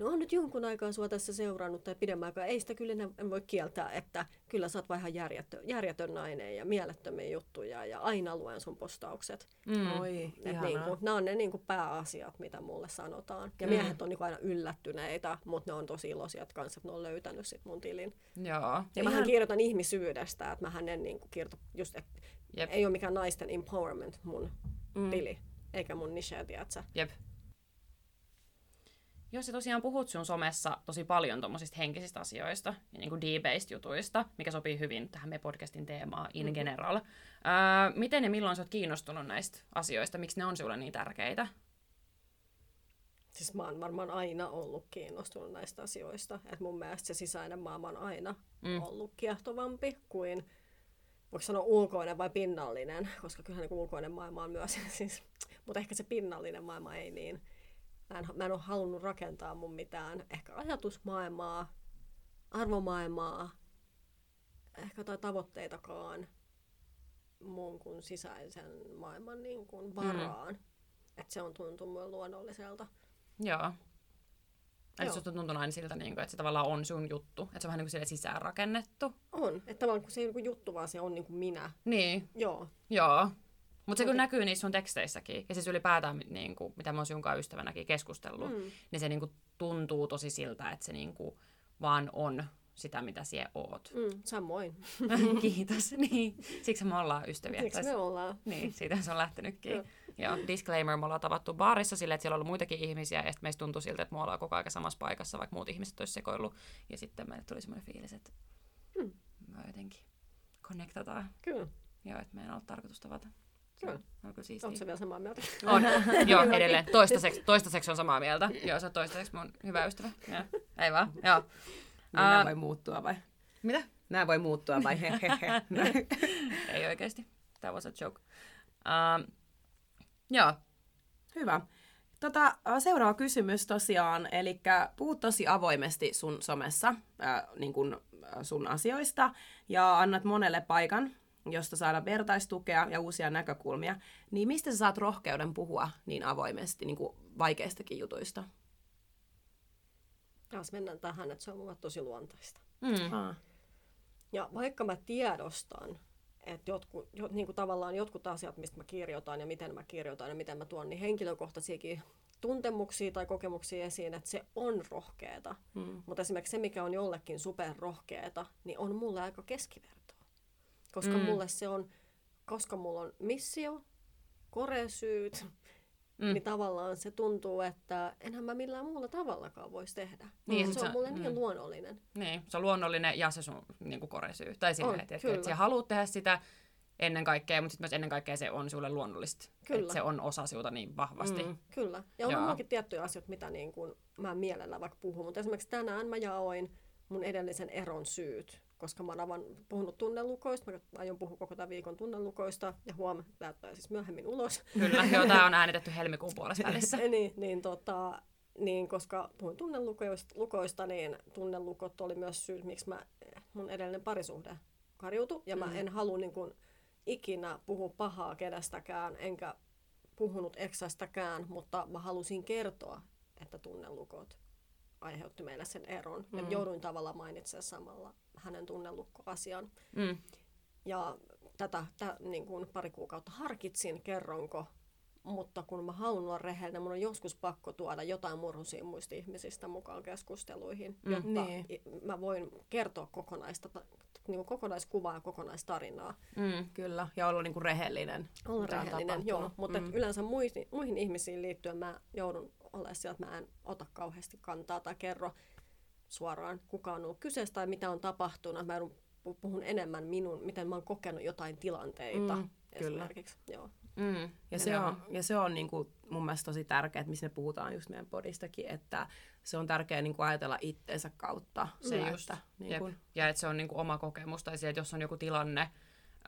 no 0.00 0.06
on 0.06 0.18
nyt 0.18 0.32
jonkun 0.32 0.64
aikaa 0.64 0.92
sua 0.92 1.08
tässä 1.08 1.32
seurannut 1.32 1.84
tai 1.84 1.94
pidemmän 1.94 2.26
aikaa. 2.26 2.44
Ei 2.44 2.60
sitä 2.60 2.74
kyllä 2.74 2.92
en 3.18 3.30
voi 3.30 3.40
kieltää, 3.40 3.90
että 3.92 4.26
kyllä 4.48 4.68
sä 4.68 4.78
oot 4.78 4.88
vaan 4.88 5.00
ihan 5.00 5.14
järjetön, 5.14 5.68
järjetön 5.68 6.14
nainen 6.14 6.56
ja 6.56 6.64
mielettömiä 6.64 7.28
juttuja 7.28 7.86
ja 7.86 7.98
aina 8.00 8.36
luen 8.36 8.60
sun 8.60 8.76
postaukset. 8.76 9.48
Mm. 9.66 10.00
Oi, 10.00 10.32
niinku, 10.44 10.98
nämä 11.00 11.16
on 11.16 11.24
ne 11.24 11.34
niinku 11.34 11.58
pääasiat, 11.66 12.38
mitä 12.38 12.60
mulle 12.60 12.88
sanotaan. 12.88 13.52
Ja 13.60 13.68
miehet 13.68 14.02
on 14.02 14.08
niinku 14.08 14.24
aina 14.24 14.38
yllättyneitä, 14.38 15.38
mutta 15.44 15.72
ne 15.72 15.78
on 15.78 15.86
tosi 15.86 16.08
iloisia 16.10 16.42
että 16.42 16.54
kanssa, 16.54 16.78
että 16.78 16.88
ne 16.88 16.94
on 16.94 17.02
löytänyt 17.02 17.46
sit 17.46 17.64
mun 17.64 17.80
tilin. 17.80 18.14
Joo. 18.36 18.60
Ja 18.62 18.84
Ihan- 18.96 19.04
mähän 19.12 19.24
kirjoitan 19.26 19.60
ihmisyydestä, 19.60 20.52
että 20.52 20.64
mähän 20.64 20.88
en 20.88 21.02
niinku 21.02 21.28
kirjoita 21.30 21.56
just, 21.74 21.96
että 21.96 22.10
Jep. 22.56 22.70
ei 22.72 22.84
ole 22.86 22.92
mikään 22.92 23.14
naisten 23.14 23.50
empowerment 23.50 24.20
mun 24.22 24.50
Mm. 24.94 25.10
tili, 25.10 25.38
eikä 25.74 25.94
mun 25.94 26.14
niche, 26.14 26.44
tiedätkö? 26.44 26.82
Jep. 26.94 27.10
Jos 29.32 29.46
sä 29.46 29.52
tosiaan 29.52 29.82
puhut 29.82 30.08
sun 30.08 30.26
somessa 30.26 30.78
tosi 30.86 31.04
paljon 31.04 31.40
tuommoisista 31.40 31.76
henkisistä 31.76 32.20
asioista 32.20 32.74
ja 32.92 32.98
niin 32.98 33.08
kuin 33.10 33.20
deep-based 33.22 33.70
jutuista, 33.72 34.24
mikä 34.38 34.50
sopii 34.50 34.78
hyvin 34.78 35.08
tähän 35.08 35.28
meidän 35.28 35.42
podcastin 35.42 35.86
teemaan 35.86 36.30
in 36.34 36.46
Mhm. 36.46 36.54
general. 36.54 37.00
Ää, 37.44 37.92
miten 37.96 38.24
ja 38.24 38.30
milloin 38.30 38.56
sä 38.56 38.62
oot 38.62 38.68
kiinnostunut 38.70 39.26
näistä 39.26 39.58
asioista? 39.74 40.18
Miksi 40.18 40.38
ne 40.40 40.46
on 40.46 40.56
sulle 40.56 40.76
niin 40.76 40.92
tärkeitä? 40.92 41.46
Siis 43.32 43.54
mä 43.54 43.64
oon 43.64 43.80
varmaan 43.80 44.10
aina 44.10 44.48
ollut 44.48 44.86
kiinnostunut 44.90 45.52
näistä 45.52 45.82
asioista. 45.82 46.34
että 46.44 46.64
mun 46.64 46.78
mielestä 46.78 47.06
se 47.06 47.14
sisäinen 47.14 47.58
maailma 47.58 47.88
on 47.88 47.96
aina 47.96 48.34
mm. 48.60 48.82
ollut 48.82 49.12
kiehtovampi 49.16 49.98
kuin, 50.08 50.48
voiko 51.32 51.42
sanoa 51.42 51.62
ulkoinen 51.62 52.18
vai 52.18 52.30
pinnallinen, 52.30 53.08
koska 53.22 53.42
kyllähän 53.42 53.68
niin 53.68 53.78
ulkoinen 53.78 54.12
maailma 54.12 54.44
on 54.44 54.50
myös, 54.50 54.78
siis, 54.98 55.22
mutta 55.66 55.80
ehkä 55.80 55.94
se 55.94 56.04
pinnallinen 56.04 56.64
maailma 56.64 56.94
ei 56.96 57.10
niin. 57.10 57.42
Mä 58.10 58.18
en, 58.18 58.26
mä 58.34 58.44
en 58.44 58.52
ole 58.52 58.60
halunnut 58.60 59.02
rakentaa 59.02 59.54
mun 59.54 59.74
mitään 59.74 60.26
ehkä 60.30 60.54
ajatusmaailmaa, 60.54 61.72
arvomaailmaa, 62.50 63.50
ehkä 64.78 65.04
tai 65.04 65.18
tavoitteitakaan 65.18 66.26
mun 67.44 67.78
kuin 67.78 68.02
sisäisen 68.02 68.70
maailman 68.98 69.42
niin 69.42 69.66
kuin 69.66 69.94
varaan. 69.94 70.54
Mm. 70.54 70.60
Että 71.18 71.34
se 71.34 71.42
on 71.42 71.54
tuntunut 71.54 71.92
mulle 71.92 72.08
luonnolliselta. 72.08 72.86
Joo. 73.38 73.72
Eli 74.98 75.06
Joo. 75.06 75.14
susta 75.14 75.30
on 75.30 75.34
tuntunut 75.34 75.60
aina 75.60 75.72
siltä, 75.72 75.96
niin 75.96 76.14
kuin, 76.14 76.22
että 76.22 76.30
se 76.30 76.36
tavallaan 76.36 76.66
on 76.66 76.84
sun 76.84 77.10
juttu. 77.10 77.42
Että 77.42 77.60
se 77.60 77.66
on 77.66 77.68
vähän 77.68 77.78
niin 77.78 77.84
kuin 77.84 77.90
sille 77.90 78.06
sisään 78.06 78.42
rakennettu. 78.42 79.14
On. 79.32 79.56
Että 79.56 79.74
tavallaan 79.74 80.02
kun 80.02 80.10
se 80.10 80.20
ei 80.20 80.26
ole 80.26 80.34
niin 80.34 80.44
juttu, 80.44 80.74
vaan 80.74 80.88
se 80.88 81.00
on 81.00 81.14
niin 81.14 81.24
kuin 81.24 81.36
minä. 81.36 81.72
Niin, 81.84 82.30
Joo. 82.34 82.68
joo. 82.90 83.30
Mutta 83.86 83.98
se 84.00 84.06
kun 84.06 84.16
näkyy 84.16 84.44
niissä 84.44 84.60
sun 84.60 84.70
teksteissäkin, 84.72 85.46
ja 85.48 85.54
siis 85.54 85.66
ylipäätään, 85.66 86.20
niin 86.30 86.56
kuin, 86.56 86.72
mitä 86.76 86.92
mä 86.92 86.98
oon 87.10 87.22
kanssa 87.22 87.38
ystävänäkin 87.38 87.86
keskustellut, 87.86 88.50
Mm. 88.50 88.70
niin 88.90 89.00
se 89.00 89.08
niin 89.08 89.20
kuin 89.20 89.32
tuntuu 89.58 90.06
tosi 90.08 90.30
siltä, 90.30 90.70
että 90.70 90.86
se 90.86 90.92
niin 90.92 91.14
kuin 91.14 91.38
vaan 91.80 92.10
on 92.12 92.44
sitä, 92.74 93.02
mitä 93.02 93.24
sie 93.24 93.46
oot. 93.54 93.92
Mm, 93.94 94.20
samoin. 94.24 94.76
Kiitos. 95.40 95.92
Niin. 95.92 96.36
Siksi 96.62 96.84
me 96.84 96.96
ollaan 96.98 97.28
ystäviä. 97.28 97.60
Siksi 97.60 97.82
me 97.82 97.96
ollaan. 97.96 98.38
Niin, 98.44 98.72
siitä 98.72 98.96
se 99.02 99.10
on 99.10 99.18
lähtenytkin. 99.18 99.72
Joo. 99.72 99.84
Joo, 100.18 100.36
disclaimer, 100.46 100.96
me 100.96 101.04
ollaan 101.04 101.20
tavattu 101.20 101.54
baarissa 101.54 101.96
silleen, 101.96 102.14
että 102.14 102.22
siellä 102.22 102.34
on 102.34 102.36
ollut 102.36 102.46
muitakin 102.46 102.78
ihmisiä, 102.78 103.22
ja 103.26 103.32
meistä 103.40 103.58
tuntui 103.58 103.82
siltä, 103.82 104.02
että 104.02 104.14
me 104.14 104.20
ollaan 104.22 104.38
koko 104.38 104.56
ajan 104.56 104.70
samassa 104.70 104.98
paikassa, 104.98 105.38
vaikka 105.38 105.56
muut 105.56 105.68
ihmiset 105.68 106.00
olisi 106.00 106.12
sekoillut. 106.12 106.54
Ja 106.88 106.98
sitten 106.98 107.28
meille 107.28 107.44
tuli 107.44 107.60
semmoinen 107.60 107.84
fiilis, 107.86 108.12
että 108.12 108.30
Hmm. 108.98 109.12
me 109.48 109.58
jotenkin 109.66 110.00
connectataan. 110.62 111.30
Kyllä. 111.42 111.66
Joo, 112.04 112.18
että 112.20 112.34
meidän 112.34 112.50
on 112.50 112.54
ollut 112.54 112.66
tarkoitus 112.66 113.00
tavata. 113.00 113.28
Se 113.80 113.86
Kyllä. 113.86 113.98
on, 113.98 114.28
on 114.28 114.34
kyllä 114.34 114.46
siistiä. 114.46 114.68
Oletko 114.68 114.78
sä 114.78 114.86
vielä 114.86 114.98
samaa 114.98 115.18
mieltä? 115.18 115.42
On, 115.66 115.82
joo, 116.30 116.42
edelleen. 116.42 116.86
Toistaiseksi, 116.92 117.42
toistaiseksi 117.42 117.90
on 117.90 117.96
samaa 117.96 118.20
mieltä. 118.20 118.50
Joo, 118.64 118.80
sä 118.80 118.86
oot 118.86 118.92
toistaiseksi 118.92 119.36
mun 119.36 119.52
hyvä 119.64 119.86
ystävä. 119.86 120.10
Joo. 120.28 120.42
Ei 120.78 120.92
vaan, 120.92 121.12
joo. 121.24 121.44
Nämä 122.12 122.36
Ää, 122.36 122.44
voi 122.44 122.54
muuttua 122.54 123.02
vai? 123.02 123.14
Mitä? 123.62 123.82
Nämä 124.08 124.26
voi 124.26 124.38
muuttua 124.38 124.82
vai? 124.82 125.00
Hehehe. 125.00 125.62
Ei 126.74 126.86
oikeasti. 126.86 127.26
That 127.60 127.74
was 127.74 127.86
a 127.86 127.92
joke. 128.00 128.20
Um, 128.86 129.26
joo, 130.30 130.52
Hyvä. 131.34 131.60
Tota, 132.20 132.56
seuraava 132.78 133.14
kysymys 133.14 133.66
tosiaan, 133.66 134.28
eli 134.32 134.60
puhut 134.96 135.20
tosi 135.20 135.46
avoimesti 135.46 136.14
sun 136.14 136.42
somessa 136.42 136.88
äh, 136.88 137.42
niin 137.58 137.72
kun, 137.72 138.02
sun 138.42 138.68
asioista 138.68 139.34
ja 139.68 139.98
annat 139.98 140.24
monelle 140.24 140.60
paikan, 140.60 141.10
josta 141.46 141.76
saada 141.76 142.04
vertaistukea 142.04 142.86
ja 142.90 143.00
uusia 143.00 143.30
näkökulmia. 143.30 143.96
Niin 144.30 144.48
mistä 144.48 144.70
sä 144.70 144.76
saat 144.76 144.98
rohkeuden 144.98 145.54
puhua 145.54 145.90
niin 146.06 146.24
avoimesti 146.24 146.84
niin 146.84 146.96
kuin 146.96 147.16
vaikeistakin 147.38 147.98
jutuista? 147.98 148.44
Taas 150.48 150.72
mennään 150.72 151.00
tähän, 151.00 151.30
että 151.30 151.44
se 151.44 151.50
on 151.50 151.58
mulle 151.58 151.76
tosi 151.80 152.02
luontaista. 152.02 152.60
mm. 152.80 153.12
Ah. 153.12 153.36
Ja 154.32 154.48
vaikka 154.54 154.84
mä 154.84 154.96
tiedostan, 154.96 155.98
että 156.46 156.70
jotkut, 156.70 157.08
jo, 157.12 157.28
niin 157.30 157.46
kuin 157.46 157.56
tavallaan 157.56 157.94
jotkut 157.94 158.26
asiat, 158.26 158.56
mistä 158.56 158.76
mä 158.76 158.84
kirjoitan 158.84 159.40
ja 159.40 159.46
miten 159.46 159.74
mä 159.74 159.84
kirjoitan 159.84 160.28
ja 160.28 160.34
miten 160.34 160.58
mä 160.58 160.64
tuon 160.64 160.88
niin 160.88 161.00
henkilökohtaisiakin 161.00 162.02
tuntemuksia 162.40 163.12
tai 163.12 163.26
kokemuksia 163.26 163.84
esiin, 163.84 164.14
että 164.14 164.30
se 164.30 164.44
on 164.56 164.82
rohkeeta. 164.90 165.54
Mm. 165.74 166.02
Mutta 166.06 166.22
esimerkiksi 166.22 166.50
se, 166.50 166.58
mikä 166.58 166.84
on 166.84 166.94
jollekin 166.94 167.40
superrohkeeta, 167.40 168.46
niin 168.64 168.78
on 168.78 168.94
mulle 168.94 169.22
aika 169.22 169.42
keskivertoa. 169.42 169.99
Koska 170.92 171.12
Mm. 171.18 171.24
mulle 171.24 171.48
se 171.48 171.68
on, 171.68 171.88
koska 172.44 172.76
mulla 172.76 173.00
on 173.00 173.12
missio, 173.18 173.82
koresyyt, 174.50 175.46
Mm. 176.18 176.26
niin 176.34 176.42
tavallaan 176.42 176.96
se 176.96 177.10
tuntuu, 177.10 177.60
että 177.60 178.16
enhän 178.20 178.44
mä 178.44 178.54
millään 178.54 178.84
muulla 178.84 179.08
tavallakaan 179.08 179.72
voisi 179.72 179.94
tehdä. 179.94 180.24
Niin, 180.24 180.64
Niin, 180.64 180.74
se 180.74 180.80
sä- 180.80 180.86
on 180.86 180.92
mulle 180.92 181.10
niin 181.10 181.28
mm. 181.28 181.34
luonnollinen. 181.34 182.00
Niin, 182.14 182.42
se 182.48 182.56
on 182.56 182.62
luonnollinen 182.62 183.18
ja 183.18 183.30
se 183.30 183.42
sun 183.42 183.62
niin 183.84 184.00
kuin 184.00 184.10
koresyy. 184.10 184.54
Tai 184.58 184.74
silleen, 184.74 185.00
että, 185.00 185.14
että, 185.14 185.42
sä 185.48 185.54
haluat 185.54 185.88
tehdä 185.88 186.06
sitä 186.06 186.40
ennen 186.98 187.24
kaikkea, 187.24 187.62
mutta 187.62 187.72
sitten 187.72 187.84
myös 187.84 187.92
ennen 187.92 188.10
kaikkea 188.10 188.36
se 188.36 188.50
on 188.50 188.70
sulle 188.70 188.88
luonnollista. 188.90 189.50
Kyllä. 189.66 189.80
Että 189.80 189.92
se 189.92 190.02
on 190.02 190.20
osa 190.20 190.46
sinulta 190.46 190.70
niin 190.70 190.96
vahvasti. 190.96 191.42
Mm. 191.42 191.58
Kyllä. 191.74 192.04
Ja 192.18 192.26
on 192.26 192.32
Joo. 192.32 192.40
mullakin 192.40 192.68
tiettyjä 192.68 193.02
asioita, 193.02 193.28
mitä 193.28 193.50
niin 193.50 193.72
kuin 193.72 193.92
mä 194.18 194.34
mielellä 194.34 194.80
vaikka 194.80 194.98
puhun. 195.00 195.24
Mutta 195.24 195.40
esimerkiksi 195.40 195.68
tänään 195.68 196.06
mä 196.06 196.16
jaoin 196.16 196.70
mun 197.08 197.24
edellisen 197.24 197.70
eron 197.70 198.06
syyt, 198.06 198.60
koska 198.80 199.02
mä 199.02 199.12
oon 199.28 199.56
puhunut 199.68 199.98
tunnelukoista. 199.98 200.70
Mä 200.70 200.78
aion 200.98 201.18
puhua 201.18 201.36
koko 201.36 201.54
tämän 201.54 201.68
viikon 201.68 201.96
tunnelukoista. 201.96 202.74
Ja 202.86 202.94
huom, 202.94 203.24
tämä 203.38 203.52
tulee 203.52 203.74
siis 203.74 203.90
myöhemmin 203.90 204.26
ulos. 204.26 204.62
Kyllä, 204.72 205.04
joo, 205.04 205.26
tämä 205.26 205.46
on 205.46 205.54
äänitetty 205.54 205.92
helmikuun 205.96 206.32
puolessa 206.36 206.64
välissä. 206.68 206.96
niin, 206.96 207.32
niin, 207.36 207.62
tota, 207.62 208.22
niin, 208.58 208.88
koska 208.88 209.30
puhuin 209.38 209.56
tunnelukoista, 209.56 210.34
lukoista, 210.38 210.86
niin 210.86 211.18
tunnelukot 211.34 212.00
oli 212.00 212.14
myös 212.14 212.46
syy, 212.46 212.62
miksi 212.62 212.88
mä, 212.88 213.06
mun 213.54 213.70
edellinen 213.70 214.02
parisuhde 214.02 214.56
karjuutui. 214.96 215.42
Ja 215.46 215.56
mä 215.56 215.66
Mm. 215.66 215.76
en 215.76 215.88
halua 215.88 216.18
niin 216.18 216.32
kuin, 216.32 216.52
ikinä 217.06 217.58
puhua 217.66 217.88
pahaa 217.88 218.34
kenestäkään, 218.34 219.16
enkä 219.18 219.54
puhunut 220.16 220.56
eksästäkään, 220.56 221.44
mutta 221.48 221.86
mä 221.90 221.98
halusin 221.98 222.44
kertoa, 222.44 223.00
että 223.42 223.58
tunnelukot 223.58 224.36
aiheutti 225.00 225.42
meille 225.42 225.64
sen 225.64 225.84
eron. 225.84 226.26
Mm. 226.32 226.38
Ja 226.38 226.44
jouduin 226.48 226.80
tavallaan 226.80 227.16
mainitsemaan 227.16 227.62
samalla 227.62 228.14
hänen 228.36 228.66
tunnelukkoasian. 228.66 229.70
Mm. 229.96 230.16
Ja 230.84 231.18
tätä 231.56 231.86
tä, 231.98 232.16
niin 232.20 232.46
kuin 232.46 232.66
pari 232.66 232.90
kuukautta 232.90 233.32
harkitsin, 233.32 234.02
kerronko, 234.02 234.66
mutta 235.22 235.62
kun 235.62 235.84
mä 235.84 235.92
haluan 235.92 236.24
olla 236.24 236.38
rehellinen, 236.38 236.82
mun 236.82 236.92
on 236.92 237.00
joskus 237.00 237.34
pakko 237.34 237.72
tuoda 237.72 238.02
jotain 238.02 238.38
murhusia 238.38 238.84
muista 238.84 239.14
ihmisistä 239.14 239.68
mukaan 239.68 240.02
keskusteluihin, 240.02 240.98
Mm. 241.02 241.12
jotta 241.12 241.44
Niin. 241.44 241.66
mä 242.04 242.20
voin 242.20 242.50
kertoa 242.70 243.08
kokonaista, 243.12 243.68
ta- 243.68 243.84
niin 244.28 244.36
kuin 244.36 244.46
kokonaiskuvaa 244.46 245.14
ja 245.14 245.20
kokonaistarinaa. 245.20 246.14
Mm. 246.36 246.70
Kyllä, 246.74 247.08
ja 247.16 247.28
olla 247.28 247.42
niinku 247.42 247.60
rehellinen. 247.60 248.28
Olla 248.48 248.66
rehellinen, 248.66 249.26
joo. 249.26 249.50
Mutta 249.56 249.80
mm. 249.80 249.94
yleensä 249.94 250.22
muihin, 250.22 250.68
muihin 250.70 250.98
ihmisiin 250.98 251.42
liittyen 251.42 251.76
mä 251.76 252.00
joudun 252.14 252.52
olemaan 252.72 252.94
siellä, 252.94 253.12
että 253.14 253.26
mä 253.26 253.38
en 253.38 253.48
ota 253.64 253.86
kauheasti 253.92 254.38
kantaa 254.40 254.80
tai 254.80 254.94
kerro 254.98 255.34
suoraan, 256.08 256.60
kuka 256.68 256.92
on 256.92 257.04
ollut 257.04 257.18
kyseessä 257.20 257.52
tai 257.54 257.66
mitä 257.66 257.90
on 257.90 258.00
tapahtunut. 258.00 258.66
Mä 258.66 258.74
puhun 259.40 259.62
enemmän 259.62 260.04
minun, 260.04 260.42
miten 260.44 260.68
mä 260.68 260.74
oon 260.74 260.84
kokenut 260.84 261.22
jotain 261.22 261.56
tilanteita 261.56 262.36
Mm, 262.36 262.48
kyllä. 262.78 263.04
esimerkiksi. 263.04 263.38
Joo. 263.52 263.70
Mm. 263.96 264.30
Ja 264.50 264.58
se 264.58 264.78
on, 264.78 265.02
ja 265.08 265.22
se 265.22 265.36
on 265.36 265.54
niinku 265.54 265.92
mun 266.10 266.24
mielestä 266.24 266.44
tosi 266.44 266.64
tärkeää, 266.64 267.00
että 267.00 267.10
missä 267.10 267.26
me 267.26 267.30
puhutaan 267.30 267.74
just 267.74 267.88
meidän 267.88 268.06
podistakin, 268.06 268.66
että 268.66 269.06
se 269.42 269.56
on 269.56 269.66
tärkeää 269.66 270.02
niinku 270.02 270.22
ajatella 270.22 270.58
itsensä 270.60 271.10
kautta. 271.16 271.68
Se 271.80 271.88
sitä, 271.88 272.10
just. 272.10 272.30
Että, 272.30 272.42
Jep. 272.60 272.70
niinku, 272.82 272.90
Ja 273.14 273.28
että 273.28 273.40
se 273.40 273.46
on 273.46 273.56
niinku 273.56 273.78
oma 273.78 273.98
kokemus, 273.98 274.44
tai 274.44 274.58
se, 274.58 274.68
että 274.68 274.80
jos 274.80 274.94
on 274.94 275.00
joku 275.00 275.16
tilanne, 275.16 275.70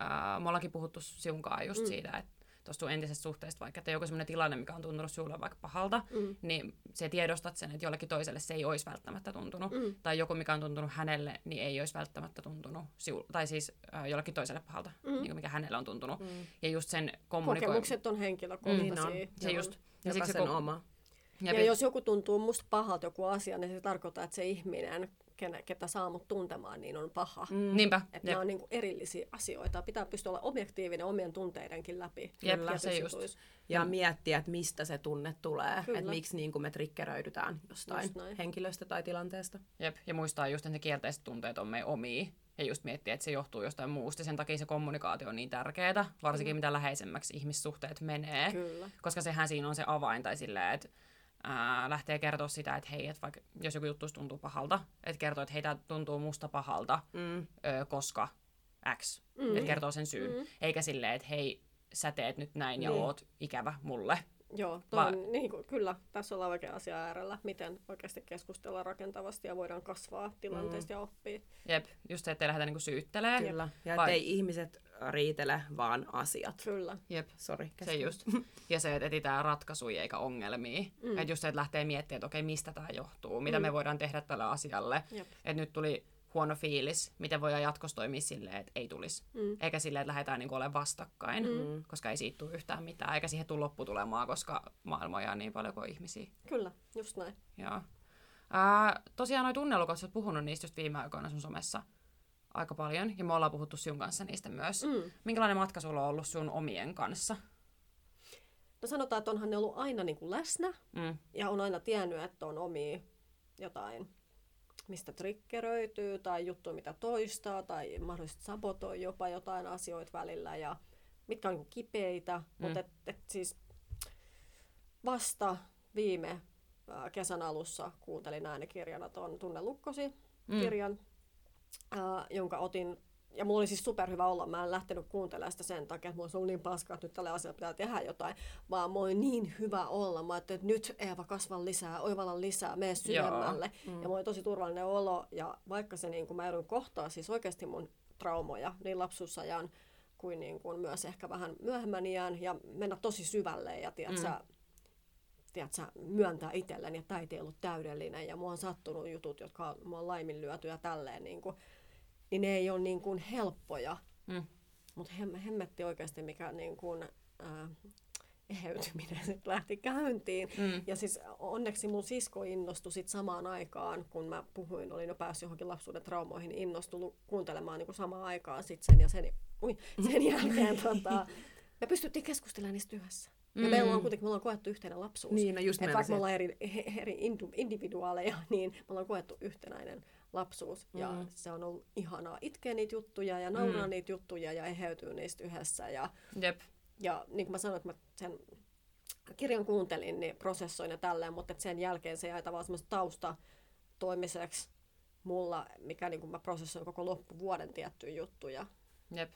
ää, 0.01 0.41
me 0.41 0.49
ollaankin 0.49 0.73
puhuttu 0.73 1.01
siunkaan 1.01 1.67
just 1.67 1.81
mm. 1.81 1.85
Mm. 1.85 1.89
siitä, 1.89 2.19
että 2.19 2.42
tuosta 2.65 2.91
entisestä 2.91 3.23
suhteesta 3.23 3.61
vaikka, 3.61 3.79
että 3.79 3.91
joku 3.91 4.07
sellainen 4.07 4.27
tilanne, 4.27 4.57
mikä 4.57 4.75
on 4.75 4.83
tuntunut 4.83 5.13
sulle 5.13 5.41
vaikka 5.41 5.59
pahalta, 5.61 6.03
Mm. 6.11 6.37
niin 6.43 6.75
se 6.95 7.09
tiedostat 7.09 7.57
sen, 7.57 7.71
että 7.73 7.87
jollekin 7.87 8.09
toiselle 8.09 8.41
se 8.41 8.55
ei 8.55 8.65
olisi 8.65 8.87
välttämättä 8.87 9.33
tuntunut. 9.33 9.71
Mm. 9.73 9.95
Tai 10.03 10.19
joku, 10.19 10.35
mikä 10.35 10.55
on 10.55 10.61
tuntunut 10.61 10.91
hänelle, 10.93 11.41
niin 11.45 11.63
ei 11.63 11.81
olisi 11.81 11.95
välttämättä 11.95 12.43
tuntunut, 12.43 12.85
siu- 12.99 13.27
tai 13.33 13.47
siis 13.47 13.73
äh, 13.95 14.07
jollekin 14.09 14.35
toiselle 14.35 14.61
pahalta, 14.67 14.91
mm. 15.03 15.09
Mm. 15.11 15.15
niin 15.15 15.27
kuin 15.27 15.35
mikä 15.37 15.49
hänelle 15.49 15.77
on 15.77 15.85
tuntunut. 15.85 16.21
Mm. 16.21 16.27
mm, 16.27 16.47
Ja 16.63 16.69
just 16.69 16.89
sen 16.89 17.13
kommunikoi... 17.29 17.67
Kokemukset 17.67 18.07
on 18.07 18.17
henkilökohtaisia. 18.19 18.83
Niin 19.11 19.23
on. 19.29 19.29
Se 19.41 19.51
just. 19.51 19.79
Ja 20.05 20.13
siksi 20.13 20.33
se 20.33 20.39
ko- 20.39 20.49
oma. 20.51 20.85
ja 21.41 21.53
Ja, 21.53 21.65
jos 21.65 21.83
joku 21.83 22.01
tuntuu 22.01 22.39
musta 22.39 22.65
pahalta 22.71 23.07
joku 23.07 23.25
asia, 23.25 23.59
niin 23.59 23.71
se 23.71 23.81
tarkoittaa, 23.81 24.25
että 24.25 24.37
se 24.37 24.45
ihminen, 24.45 25.11
kene, 25.43 25.63
ketä 25.63 25.87
saa 25.87 26.11
mut 26.11 26.29
tuntemaan, 26.29 26.81
niin 26.81 26.97
on 26.97 27.11
paha. 27.11 27.47
Mm. 27.51 27.57
Mm. 27.57 27.77
Niinpä. 27.77 28.01
Että 28.13 28.29
nämä 28.29 28.41
on 28.41 28.47
niin 28.47 28.61
erillisiä 28.71 29.27
asioita. 29.33 29.83
Pitää 29.83 30.07
pystyä 30.07 30.31
olla 30.31 30.41
objektiivinen 30.41 31.07
omien 31.07 31.33
tunteidenkin 31.33 31.99
läpi. 31.99 32.23
Jep, 32.23 32.61
tietyissä 32.61 32.91
se 32.91 32.99
just. 32.99 33.13
jutuissa. 33.15 33.39
Ja 33.69 33.85
miettiä, 33.85 34.39
että 34.39 34.51
mistä 34.51 34.85
se 34.85 34.99
tunne 34.99 35.35
tulee. 35.43 35.83
Kyllä. 35.87 35.99
Että 35.99 36.11
miksi 36.11 36.37
niin 36.37 36.63
me 36.63 36.71
triggeröidytään 36.71 37.61
jostain 37.69 38.11
henkilöstä 38.39 38.85
tai 38.85 39.03
tilanteesta. 39.03 39.59
Jep. 39.79 39.97
Ja 40.07 40.15
muistaa 40.15 40.49
just, 40.49 40.67
että 40.67 40.73
ne 40.73 40.79
kielteiset 40.79 41.25
tunteet 41.25 41.59
on 41.59 41.67
meidän 41.69 41.89
omia. 41.89 42.27
Ja 42.59 42.65
just 42.65 42.85
miettiä, 42.85 43.15
että 43.15 43.25
se 43.25 43.31
johtuu 43.31 43.63
jostain 43.63 43.91
muusta. 43.91 44.25
Sen 44.25 44.37
takia 44.37 44.59
se 44.59 44.67
kommunikaatio 44.67 45.29
on 45.29 45.37
niin 45.37 45.51
tärkeää, 45.51 46.05
varsinkin 46.23 46.57
mitä 46.57 46.73
läheisemmäksi 46.73 47.37
ihmissuhteet 47.37 48.01
menee. 48.01 48.53
Kyllä. 48.53 48.91
Koska 49.03 49.21
sehän 49.21 49.49
siinä 49.49 49.69
on 49.69 49.75
se 49.75 49.85
avain, 49.87 50.23
tai 50.23 50.37
silleen, 50.37 50.75
että 50.75 50.89
ää, 51.45 51.91
lähtee 51.91 52.19
kertoa 52.19 52.49
sitä, 52.49 52.77
että 52.77 52.91
hei, 52.91 53.07
että 53.07 53.23
vaikka 53.23 53.41
jos 53.61 53.75
joku 53.75 53.87
juttu 53.87 54.07
tuntuu 54.15 54.39
pahalta, 54.39 54.81
että 55.05 55.19
kertoo, 55.19 55.43
että 55.43 55.53
hei, 55.53 55.63
tää 55.63 55.77
tuntuu 55.89 56.19
musta 56.19 56.49
pahalta, 56.49 57.01
Mm. 57.13 57.39
ö, 57.39 57.47
koska 57.89 58.29
X. 58.99 59.23
Mm. 59.39 59.57
Että 59.57 59.67
kertoo 59.67 59.91
sen 59.91 60.07
syyn. 60.07 60.31
Mm. 60.41 60.47
Eikä 60.61 60.83
silleen, 60.83 61.15
että 61.15 61.29
hei, 61.29 61.63
sä 61.95 62.13
teet 62.13 62.37
nyt 62.37 62.55
näin 62.55 62.83
ja 62.83 62.91
Niin. 62.91 63.03
oot 63.03 63.27
ikävä 63.41 63.75
mulle. 63.83 64.19
Joo, 64.57 64.83
toi 64.91 64.97
Va- 65.01 65.07
on, 65.07 65.33
niin 65.33 65.51
kuin, 65.51 65.65
kyllä. 65.65 65.95
Tässä 66.13 66.35
ollaan 66.35 66.51
oikein 66.51 66.75
asia 66.75 66.97
äärellä, 66.97 67.39
miten 67.43 67.81
oikeasti 67.89 68.23
keskustella 68.27 68.83
rakentavasti 68.83 69.49
ja 69.49 69.57
voidaan 69.57 69.83
kasvaa 69.83 70.33
tilanteesta 70.41 70.95
mm. 70.95 70.97
ja 70.97 71.01
oppia. 71.01 71.41
Jep, 71.69 71.85
just 72.09 72.25
se, 72.25 72.31
ettei 72.31 72.49
lähdetä 72.49 72.67
niinku 72.67 72.81
syyttelee. 72.81 73.39
Kyllä. 73.43 73.69
Ja 73.85 73.97
Vai- 73.97 74.11
ettei 74.11 74.31
ihmiset 74.33 74.83
riitele, 75.11 75.63
vaan 75.77 76.07
asiat. 76.13 76.63
Kyllä. 76.65 76.97
Jep. 77.09 77.29
Sori. 77.37 77.73
Se 77.85 77.95
just. 77.95 78.23
Ja 78.69 78.81
se, 78.81 78.95
että 78.97 79.07
etsitään 79.07 79.45
ratkaisuja 79.45 80.03
eikä 80.03 80.19
ongelmia. 80.19 80.83
Mm. 81.03 81.19
Että 81.19 81.33
just 81.33 81.41
se, 81.43 81.49
että 81.49 81.59
lähtee 81.59 81.85
miettimään, 81.85 82.19
että 82.19 82.27
okei, 82.27 82.43
mistä 82.43 82.73
tämä 82.73 82.89
johtuu, 82.93 83.41
mitä 83.41 83.59
mm. 83.59 83.63
me 83.63 83.73
voidaan 83.73 83.99
tehdä 83.99 84.21
tälle 84.21 84.45
asialle. 84.45 85.05
Jep. 85.11 85.27
Että 85.33 85.53
nyt 85.53 85.73
tuli 85.73 86.05
huono 86.35 86.55
fiilis, 86.55 87.13
miten 87.19 87.41
voidaan 87.41 87.63
jatkossa 87.63 87.95
toimia 87.95 88.21
silleen, 88.21 88.57
että 88.57 88.73
ei 88.75 88.89
tulisi. 88.89 89.25
Mm. 89.35 89.57
Eikä 89.61 89.79
silleen, 89.79 90.01
että 90.01 90.09
lähdetään 90.09 90.39
niinku 90.39 90.55
olemaan 90.55 90.73
vastakkain, 90.73 91.45
Mm. 91.45 91.83
koska 91.89 92.11
ei 92.11 92.17
siitä 92.17 92.39
tule 92.39 92.55
yhtään 92.55 92.85
mitään, 92.85 93.15
eikä 93.15 93.29
siihen 93.29 93.47
tule 93.47 93.61
lopputulemaa, 93.61 94.27
koska 94.27 94.73
maailma 94.83 95.19
on 95.33 95.39
niin 95.39 95.53
paljon 95.53 95.75
kuin 95.75 95.91
ihmisiä. 95.91 96.31
Kyllä, 96.49 96.73
just 96.95 97.17
näin. 97.17 97.37
Joo. 97.57 97.81
Ää, 98.51 99.03
tosiaan 99.17 99.45
noi 99.45 99.53
tunnelukot, 99.55 99.99
sä 99.99 100.07
oot 100.07 100.13
puhunut 100.13 100.45
niistä 100.45 100.65
just 100.65 100.77
viime 100.77 100.99
aikoina 100.99 101.31
sun 101.31 101.41
somessa 101.41 101.83
aika 102.55 102.75
paljon, 102.75 103.19
ja 103.19 103.25
me 103.25 103.35
ollaan 103.35 103.53
puhuttu 103.53 103.77
sun 103.77 103.99
kanssa 103.99 104.25
niistä 104.25 104.49
myös. 104.49 104.85
Mm. 104.85 105.11
Minkälainen 105.25 105.57
matka 105.57 105.81
sulla 105.81 106.03
on 106.03 106.09
ollut 106.09 106.27
sun 106.27 106.51
omien 106.51 106.95
kanssa? 106.95 107.37
No 108.83 108.89
sanotaan, 108.89 109.19
että 109.19 109.31
onhan 109.31 109.51
ne 109.51 109.57
ollut 109.57 109.77
aina 109.77 110.05
niin 110.05 110.17
kuin 110.17 110.31
läsnä 110.31 110.75
Mm. 110.93 111.19
ja 111.35 111.51
on 111.51 111.61
aina 111.61 111.81
tiennyt, 111.81 112.23
että 112.23 112.47
on 112.47 112.59
omia 112.59 113.01
jotain 113.59 114.09
mistä 114.89 115.13
triggeröityy 115.13 116.19
tai 116.19 116.47
juttu, 116.47 116.73
mitä 116.73 116.93
toistaa 116.93 117.63
tai 117.63 117.99
mahdollisesti 117.99 118.45
sabotoi 118.45 119.03
jopa 119.03 119.29
jotain 119.29 119.67
asioita 119.67 120.19
välillä 120.19 120.57
ja 120.57 120.77
mitkä 121.27 121.49
on 121.49 121.55
niinku 121.55 121.71
kipeitä, 121.71 122.39
mm. 122.39 122.45
mutta 122.59 122.81
et, 122.81 122.87
et 123.07 123.19
siis 123.27 123.57
vasta 125.05 125.57
viime 125.95 126.41
kesän 127.13 127.43
alussa 127.43 127.93
kuuntelin 128.01 128.47
äänikirjana 128.47 129.09
tuon 129.09 129.39
Tunne 129.39 129.63
Lukkosi 129.63 130.13
kirjan, 130.61 130.93
mm. 130.93 130.99
Ää, 131.91 132.27
jonka 132.31 132.59
otin 132.59 132.97
ja 133.35 133.45
mulla 133.45 133.59
oli 133.59 133.67
siis 133.67 133.85
superhyvä 133.85 134.27
olla. 134.27 134.47
Mä 134.47 134.65
en 134.65 134.71
lähtenyt 134.71 135.07
kuuntelemaan 135.09 135.53
sitä 135.53 135.65
sen 135.65 135.87
takia, 135.87 136.09
että 136.09 136.17
mulla 136.17 136.31
ollut 136.35 136.47
niin 136.47 136.61
paskaa, 136.61 136.95
että 136.95 137.07
nyt 137.07 137.13
tälle 137.13 137.31
asialle 137.31 137.55
pitää 137.55 137.75
tehdä 137.75 138.01
jotain. 138.01 138.37
Vaan 138.71 138.91
mulla 138.91 139.05
oli 139.07 139.15
niin 139.15 139.55
hyvä 139.59 139.87
olla. 139.87 140.23
Mä 140.23 140.35
ajattelin, 140.35 140.57
että 140.57 140.67
nyt 140.67 140.97
Eeva 140.99 141.25
kasvan 141.25 141.65
lisää, 141.65 142.01
oivalla 142.01 142.41
lisää, 142.41 142.77
mene 142.77 142.95
syvemmälle. 142.95 143.71
Mm. 143.87 144.03
Ja 144.03 144.09
mulla 144.09 144.17
oli 144.19 144.25
tosi 144.25 144.43
turvallinen 144.43 144.87
olo. 144.87 145.27
Ja 145.31 145.59
vaikka 145.69 145.97
se 145.97 146.09
niin 146.09 146.27
kun 146.27 146.37
mä 146.37 146.47
joudun 146.47 146.65
kohtaa 146.65 147.09
siis 147.09 147.31
oikeasti 147.31 147.67
mun 147.67 147.89
traumoja 148.19 148.75
niin 148.85 148.99
lapsuusajan 148.99 149.71
kuin, 150.19 150.41
niin 150.41 150.61
kuin 150.61 150.81
myös 150.81 151.05
ehkä 151.05 151.29
vähän 151.29 151.57
myöhemmän 151.63 152.07
iän 152.07 152.43
ja 152.43 152.57
mennä 152.65 152.97
tosi 152.97 153.25
syvälle 153.25 153.81
ja 153.81 153.91
tiedätkö, 153.91 154.29
mm. 154.29 154.55
Tiedätkö, 155.53 155.83
myöntää 155.99 156.51
itselleni, 156.53 156.99
että 156.99 157.09
tämä 157.09 157.27
ei 157.31 157.41
ollut 157.41 157.61
täydellinen 157.61 158.27
ja 158.27 158.37
mua 158.37 158.51
on 158.51 158.59
sattunut 158.59 159.09
jutut, 159.09 159.41
jotka 159.41 159.71
on, 159.71 159.77
mua 159.85 159.99
on 159.99 160.07
laiminlyöty 160.07 160.69
ja 160.69 160.79
tälleen. 160.79 161.25
Niin 161.25 161.41
kuin, 161.41 161.57
niin 162.31 162.41
ne 162.41 162.57
ei 162.57 162.71
ole 162.71 162.79
niin 162.79 163.01
kuin 163.01 163.19
helppoja. 163.19 163.97
Mm. 164.27 164.45
Mutta 164.95 165.13
hem, 165.13 165.35
hemmetti 165.35 165.85
oikeasti, 165.85 166.23
mikä 166.23 166.53
niin 166.53 166.77
kuin, 166.77 167.03
äh, 167.43 167.69
eheytyminen 168.51 169.25
sit 169.27 169.47
lähti 169.47 169.77
käyntiin. 169.77 170.49
Mm. 170.59 170.83
Ja 170.87 170.97
siis 170.97 171.21
onneksi 171.39 171.89
mun 171.89 172.03
sisko 172.03 172.43
innostui 172.43 172.93
sit 172.93 173.09
samaan 173.09 173.47
aikaan, 173.47 174.05
kun 174.11 174.29
mä 174.29 174.45
puhuin, 174.55 174.93
olin 174.93 175.09
jo 175.09 175.15
päässyt 175.15 175.43
johonkin 175.43 175.69
lapsuuden 175.69 176.03
traumoihin, 176.03 176.53
innostui 176.53 177.15
kuuntelemaan 177.27 177.79
niin 177.79 177.87
kuin 177.87 177.97
samaan 177.97 178.25
aikaan 178.25 178.63
sit 178.63 178.83
sen 178.83 179.01
ja 179.01 179.09
sen, 179.09 179.35
ui, 179.63 179.77
sen 180.11 180.23
jälkeen 180.23 180.77
tota, 180.77 181.27
me 181.81 181.87
pystyttiin 181.87 182.25
keskustelemaan 182.25 182.73
niistä 182.73 182.97
yhdessä. 182.97 183.31
Ja 183.55 183.63
mm. 183.63 183.69
meillä 183.69 183.95
on 183.95 184.01
kuitenkin, 184.01 184.25
me 184.25 184.29
ollaan 184.29 184.43
koettu 184.43 184.71
yhteinen 184.71 185.01
lapsuus. 185.01 185.35
Niin, 185.35 185.55
no 185.55 185.61
just 185.61 185.83
Et 185.83 185.93
vaikka 185.95 186.11
me 186.11 186.17
ollaan 186.17 186.33
eri, 186.33 186.57
eri 187.01 187.19
individuaaleja, 187.53 188.37
niin 188.51 188.73
me 188.73 188.85
ollaan 188.89 189.07
koettu 189.07 189.37
yhtenäinen 189.41 190.05
lapsuus. 190.33 190.89
Mm. 190.93 191.01
Ja 191.01 191.25
se 191.35 191.53
on 191.53 191.65
ollut 191.65 191.87
ihanaa 191.97 192.39
itkeä 192.41 192.75
niitä 192.75 192.95
juttuja 192.95 193.39
ja 193.39 193.51
nauraa 193.51 193.87
mm. 193.87 193.91
niitä 193.91 194.13
juttuja 194.13 194.53
ja 194.53 194.67
eheytyä 194.67 195.15
niistä 195.15 195.45
yhdessä. 195.45 195.89
Ja, 195.89 196.11
Jep. 196.41 196.61
ja 197.01 197.25
niin 197.29 197.47
kuin 197.47 197.53
mä 197.53 197.59
sanoin, 197.59 197.77
että 197.77 197.89
mä 197.89 197.95
sen 198.17 198.39
kirjan 199.37 199.65
kuuntelin, 199.65 200.21
niin 200.21 200.37
prosessoin 200.37 200.91
ja 200.91 200.99
tälleen, 200.99 201.33
mutta 201.33 201.55
sen 201.59 201.79
jälkeen 201.79 202.17
se 202.17 202.29
jäi 202.29 202.43
tavallaan 202.43 202.65
semmoista 202.65 202.89
tausta 202.91 203.37
toimiseksi 203.99 204.69
mulla, 205.25 205.67
mikä 205.79 206.09
niin 206.09 206.21
kuin 206.21 206.31
mä 206.31 206.39
prosessoin 206.39 206.85
koko 206.85 207.05
loppuvuoden 207.05 207.73
tiettyjä 207.73 208.15
juttuja. 208.15 208.67
Jep. 209.11 209.31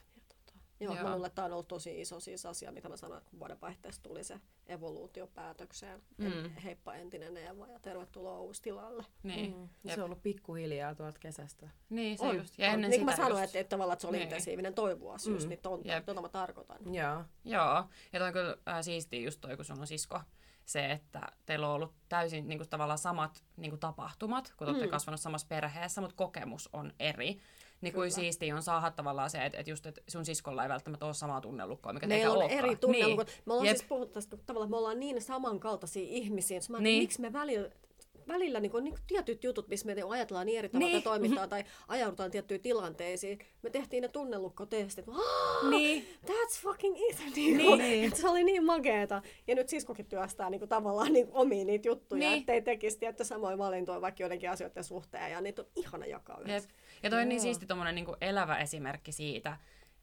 Joo, 0.79 0.95
Joo. 0.95 1.09
mulle 1.09 1.29
tämä 1.29 1.45
on 1.45 1.51
ollut 1.51 1.67
tosi 1.67 2.01
iso 2.01 2.19
siis 2.19 2.45
asia, 2.45 2.71
mitä 2.71 2.89
mä 2.89 2.97
sanoin, 2.97 3.17
että 3.17 3.29
kun 3.29 3.39
vuodenvaihteessa 3.39 4.03
tuli 4.03 4.23
se 4.23 4.39
evoluutio 4.67 5.27
päätökseen. 5.27 6.01
Mm. 6.17 6.49
Heippa 6.63 6.93
entinen 6.93 7.37
Eeva 7.37 7.67
ja 7.67 7.79
tervetuloa 7.79 8.39
uusi 8.39 8.61
tilalle. 8.61 9.05
Niin. 9.23 9.57
Mm. 9.57 9.69
Se 9.93 10.01
on 10.01 10.05
ollut 10.05 10.23
pikkuhiljaa 10.23 10.95
tuolta 10.95 11.19
kesästä. 11.19 11.69
Niin, 11.89 12.17
se 12.17 12.25
on, 12.25 12.35
just. 12.35 12.59
Ja 12.59 12.67
ennen 12.67 12.89
niin 12.91 13.01
kuin 13.01 13.05
mä 13.05 13.15
sanoin, 13.15 13.43
että, 13.43 13.59
että 13.59 13.69
tavallaan 13.69 13.93
että 13.93 14.01
se 14.01 14.07
oli 14.07 14.17
niin. 14.17 14.23
intensiivinen 14.23 14.73
toivuus 14.73 15.27
mm. 15.27 15.33
just, 15.33 15.47
niin 15.47 15.59
ton, 15.59 15.83
tota 16.05 16.21
mä 16.21 16.29
tarkoitan. 16.29 16.93
Joo. 16.93 17.23
Joo, 17.45 17.85
ja 18.13 18.19
toi 18.19 18.27
on 18.27 18.33
kyllä 18.33 18.57
äh, 18.67 18.81
siistiä 18.81 19.21
just 19.21 19.41
toi, 19.41 19.55
kun 19.55 19.65
sun 19.65 19.79
on 19.79 19.87
sisko 19.87 20.21
se, 20.65 20.91
että 20.91 21.21
teillä 21.45 21.67
on 21.67 21.73
ollut 21.73 21.93
täysin 22.09 22.47
niin 22.47 22.59
kuin, 22.59 22.69
tavallaan 22.69 22.97
samat 22.97 23.43
niin 23.57 23.71
kuin, 23.71 23.79
tapahtumat, 23.79 24.53
kun 24.57 24.67
olette 24.67 24.85
mm. 24.85 24.91
kasvanut 24.91 25.21
samassa 25.21 25.47
perheessä, 25.47 26.01
mutta 26.01 26.15
kokemus 26.15 26.69
on 26.73 26.93
eri. 26.99 27.39
Niin 27.81 27.93
kuin 27.93 28.11
siistiä 28.11 28.55
on 28.55 28.63
saada 28.63 28.91
tavallaan 28.91 29.29
se, 29.29 29.45
että, 29.45 29.59
että 29.59 29.71
just 29.71 29.85
että 29.85 30.01
sun 30.07 30.25
siskolla 30.25 30.63
ei 30.63 30.69
välttämättä 30.69 31.05
ole 31.05 31.13
samaa 31.13 31.41
tunnelukkoa, 31.41 31.93
mikä 31.93 32.07
Meillä 32.07 32.31
on 32.31 32.37
olekaan. 32.37 32.59
eri 32.59 32.75
tunnelukot. 32.75 33.27
Niin. 33.27 33.43
Me 33.45 33.53
ollaan 33.53 33.67
Jep. 33.67 33.77
siis 33.77 33.89
puhuttu 33.89 34.13
tästä, 34.13 34.37
tavallaan 34.37 34.69
me 34.69 34.77
ollaan 34.77 34.99
niin 34.99 35.21
samankaltaisia 35.21 36.07
ihmisiä. 36.07 36.59
Mä 36.69 36.79
niin. 36.79 37.01
miksi 37.01 37.21
me 37.21 37.33
välillä 37.33 37.69
välillä 38.27 38.59
niin 38.59 38.71
kuin, 38.71 38.83
niin 38.83 38.93
kuin 38.93 39.03
tietyt 39.07 39.43
jutut, 39.43 39.67
missä 39.67 39.85
me 39.85 39.95
ajatellaan 40.09 40.45
niin 40.45 40.59
eri 40.59 40.69
tavalla 40.69 40.91
niin. 40.91 41.03
toimitaan 41.03 41.49
tai 41.49 41.63
ajaudutaan 41.87 42.31
tiettyihin 42.31 42.61
tilanteisiin. 42.61 43.39
Me 43.61 43.69
tehtiin 43.69 44.01
ne 44.01 44.07
tunnelukkotestit. 44.07 45.05
Niin. 45.69 46.07
That's 46.25 46.61
fucking 46.61 46.95
it. 47.09 47.35
Niin 47.35 47.57
niin. 47.57 47.77
niin. 47.77 48.15
Se 48.15 48.29
oli 48.29 48.43
niin 48.43 48.65
makeeta. 48.65 49.21
Ja 49.47 49.55
nyt 49.55 49.69
siskokin 49.69 50.05
työstää 50.05 50.49
niin 50.49 50.59
kuin, 50.59 50.69
tavallaan 50.69 51.13
niin 51.13 51.27
omia 51.31 51.65
niitä 51.65 51.87
juttuja, 51.87 52.19
niin. 52.19 52.39
ettei 52.39 52.61
tekisi 52.61 52.99
tietty 52.99 53.23
samoin 53.23 53.57
valintoja 53.57 54.01
vaikka 54.01 54.23
joidenkin 54.23 54.49
asioiden 54.49 54.83
suhteen. 54.83 55.31
Ja 55.31 55.41
niitä 55.41 55.61
on 55.61 55.67
ihana 55.75 56.05
jakaa 56.05 56.39
yhdessä. 56.41 56.69
Yep. 56.69 56.86
Ja 57.03 57.09
toi 57.09 57.21
on 57.21 57.29
niin 57.29 57.41
siisti 57.41 57.65
tommonen 57.65 57.95
niin 57.95 58.05
kuin 58.05 58.17
elävä 58.21 58.57
esimerkki 58.57 59.11
siitä, 59.11 59.57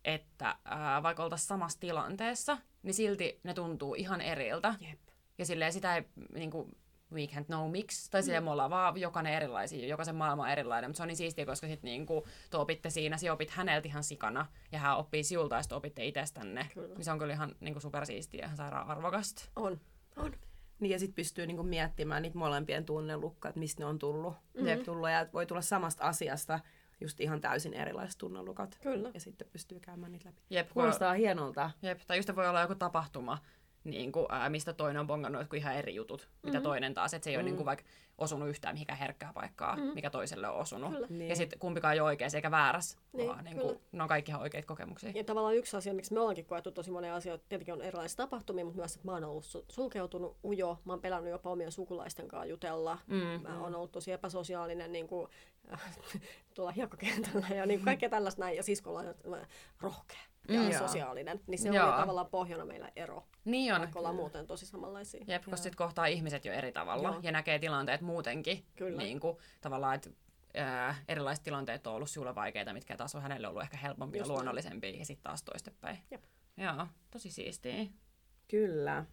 että 0.05 0.57
ää, 0.65 1.03
vaikka 1.03 1.25
oltaisiin 1.25 1.49
samassa 1.49 1.81
tilanteessa, 1.81 2.59
niin 2.83 2.95
silti 2.95 3.41
ne 3.43 3.55
tuntuu 3.55 3.95
ihan 3.95 4.21
eriltä. 4.21 4.75
Jep. 4.81 4.99
Ja 5.39 5.47
silleen 5.47 5.73
sitä 5.73 5.97
ei 5.97 6.05
niin 6.35 6.51
kuin, 6.51 6.77
we 7.13 7.27
can't 7.27 7.45
know 7.45 7.71
miksi, 7.71 8.11
tai 8.11 8.23
silleen 8.23 8.43
mm. 8.43 8.45
me 8.45 8.51
ollaan 8.51 8.71
vaan 8.71 9.01
jokainen 9.01 9.35
erilaisia, 9.35 9.87
jokaisen 9.87 10.17
maailma 10.17 10.43
on 10.43 10.49
erilainen, 10.49 10.91
mutta 10.91 10.97
se 10.97 11.03
on 11.03 11.09
niin 11.09 11.17
siistiä, 11.17 11.47
koska 11.47 11.67
sitten 11.67 11.89
niinku, 11.89 12.27
te 12.51 12.57
opitte 12.57 12.91
siinä, 12.91 13.17
sinä 13.17 13.33
opit 13.33 13.51
häneltä 13.51 13.89
ihan 13.89 14.05
sikana, 14.05 14.47
ja 14.73 14.79
hän 14.79 14.97
oppii 14.97 15.25
sinulta, 15.25 15.57
ja 15.57 15.63
sitten 15.63 15.79
opitte 15.79 16.05
itsestänne. 16.05 16.69
Kyllä. 16.75 16.95
Niin 16.95 17.05
se 17.05 17.13
on 17.13 17.19
kyllä 17.19 17.35
ihan 17.35 17.55
niinku, 17.61 17.81
supersiistiä 17.81 18.41
ja 18.41 18.45
ihan 18.45 18.57
sairaan 18.57 18.89
arvokasta. 18.89 19.43
On, 19.57 19.81
on. 20.17 20.33
Niin 20.81 20.91
ja 20.91 20.99
sitten 20.99 21.15
pystyy 21.15 21.47
niinku 21.47 21.63
miettimään 21.63 22.23
niitä 22.23 22.39
molempien 22.39 22.85
tunnelukkaa, 22.85 23.49
että 23.49 23.59
mistä 23.59 23.83
ne 23.83 23.87
on 23.87 23.99
tullut. 23.99 24.35
Mm-hmm. 24.55 24.85
tullut 24.85 25.11
ja 25.11 25.27
voi 25.33 25.47
tulla 25.47 25.63
samasta 25.63 26.05
asiasta 26.05 26.61
just 27.01 27.21
ihan 27.21 27.41
täysin 27.41 27.75
erilaiset 27.75 28.19
tunnelukat. 28.19 28.79
Kyllä. 28.83 29.11
Ja 29.15 29.21
sitten 29.21 29.49
pystyy 29.53 29.81
käymään 29.81 30.13
niitä 30.13 30.29
läpi. 30.29 30.41
Jep, 30.51 30.71
Kuulostaa 30.71 31.11
voi... 31.11 31.19
hienolta. 31.19 31.71
Jep, 31.83 32.01
tai 32.07 32.19
just 32.19 32.37
voi 32.37 32.49
olla 32.49 32.61
joku 32.61 32.75
tapahtuma, 32.75 33.39
niin 33.85 34.12
kuin, 34.12 34.27
ää, 34.29 34.51
mistä 34.51 34.73
toinen 34.73 35.01
on 35.01 35.07
bongannut 35.07 35.40
jotkut 35.40 35.59
ihan 35.59 35.75
eri 35.75 35.94
jutut, 35.94 36.20
mm-hmm. 36.20 36.49
mitä 36.49 36.61
toinen 36.61 36.94
taas. 36.94 37.14
Että 37.14 37.25
se 37.25 37.31
ei 37.31 37.37
mm-hmm. 37.37 37.40
ole 37.40 37.51
niin 37.51 37.57
kuin, 37.57 37.66
vaikka 37.66 37.85
osunut 38.18 38.49
yhtään 38.49 38.75
mihinkään 38.75 38.99
herkkää 38.99 39.33
paikkaa, 39.35 39.77
mm-hmm. 39.77 39.94
mikä 39.94 40.11
toiselle 40.11 40.49
on 40.49 40.57
osunut. 40.57 40.92
Kyllä. 40.92 41.07
Niin. 41.11 41.29
Ja 41.29 41.37
sitten 41.37 41.59
kumpikaan 41.59 41.94
ei 41.94 42.01
ole 42.01 42.07
oikea 42.07 42.29
eikä 42.35 42.51
väärässä, 42.51 42.99
niin, 43.12 43.29
vaan 43.29 43.44
niin 43.44 43.59
kuin, 43.59 43.81
ne 43.92 44.03
on 44.03 44.09
kaikki 44.09 44.31
ihan 44.31 44.42
oikeita 44.42 44.66
kokemuksia. 44.66 45.12
Ja 45.14 45.25
tavallaan 45.25 45.57
yksi 45.57 45.77
asia, 45.77 45.94
miksi 45.94 46.14
me 46.14 46.20
ollaankin 46.20 46.44
koettu 46.44 46.73
tosi 46.73 46.90
monia 46.90 47.14
asioita, 47.14 47.44
tietenkin 47.49 47.75
on 47.75 47.83
erilaisia 47.83 48.16
tapahtumia, 48.16 48.64
mutta 48.64 48.81
myös, 48.81 48.94
että 48.94 49.09
mä 49.09 49.12
oon 49.12 49.25
ollut 49.25 49.64
sulkeutunut 49.68 50.37
ujo, 50.44 50.79
mä 50.85 50.92
oon 50.92 51.01
pelannut 51.01 51.31
jopa 51.31 51.51
omien 51.51 51.73
sukulaisten 51.73 52.29
kanssa 52.29 52.47
jutella. 52.47 52.99
Mm. 53.07 53.42
Mä 53.42 53.61
oon 53.61 53.75
ollut 53.75 53.92
tosi 53.92 54.12
epäsosiaalinen 54.12 54.92
niin 54.92 55.07
kuin, 55.09 55.29
tuolla 56.55 56.73
hiekkakentällä 56.73 57.47
ja 57.57 57.66
niin 57.66 57.81
kaikkea 57.85 58.09
tällaista 58.09 58.40
näin. 58.40 58.57
Ja 58.57 58.62
siskolla 58.62 59.01
on 59.01 59.47
rohkea 59.81 60.34
ja 60.49 60.61
mm, 60.61 60.73
sosiaalinen. 60.73 61.41
Niin 61.47 61.59
se 61.59 61.69
joo. 61.69 61.87
oli 61.87 62.01
tavallaan 62.01 62.27
pohjana 62.27 62.65
meillä 62.65 62.93
ero. 62.97 63.27
Niin 63.45 63.75
on. 63.75 63.81
Vaikka 63.81 63.99
ollaan 63.99 64.15
muuten 64.15 64.47
tosi 64.47 64.67
samanlaisia. 64.67 65.25
Jep, 65.27 65.43
koska 65.43 65.57
sitten 65.57 65.77
kohtaa 65.77 66.07
ihmiset 66.07 66.45
jo 66.45 66.53
eri 66.53 66.73
tavalla 66.73 67.09
joo. 67.09 67.21
ja 67.23 67.33
näkee 67.33 67.59
tilanteet 67.59 68.01
muutenkin. 68.01 68.65
Kyllä. 68.77 69.03
Niin 69.03 69.21
kuin, 69.21 69.37
tavallaan, 69.61 69.95
että 69.95 70.11
ää, 70.55 70.95
erilaiset 71.09 71.45
tilanteet 71.45 71.87
on 71.87 71.95
ollut 71.95 72.11
sinulle 72.11 72.35
vaikeita, 72.35 72.73
mitkä 72.73 72.97
taas 72.97 73.15
on 73.15 73.23
hänelle 73.23 73.49
ollut 73.49 73.63
ehkä 73.63 73.77
helpompia 73.77 74.23
ja 74.23 74.29
luonnollisempia, 74.29 74.91
ja 74.91 75.05
sitten 75.05 75.25
taas 75.25 75.43
toistepäin. 75.43 75.99
Jep. 76.11 76.25
Joo, 76.57 76.87
tosi 77.11 77.31
siistiä. 77.31 77.87
Kyllä. 78.49 79.05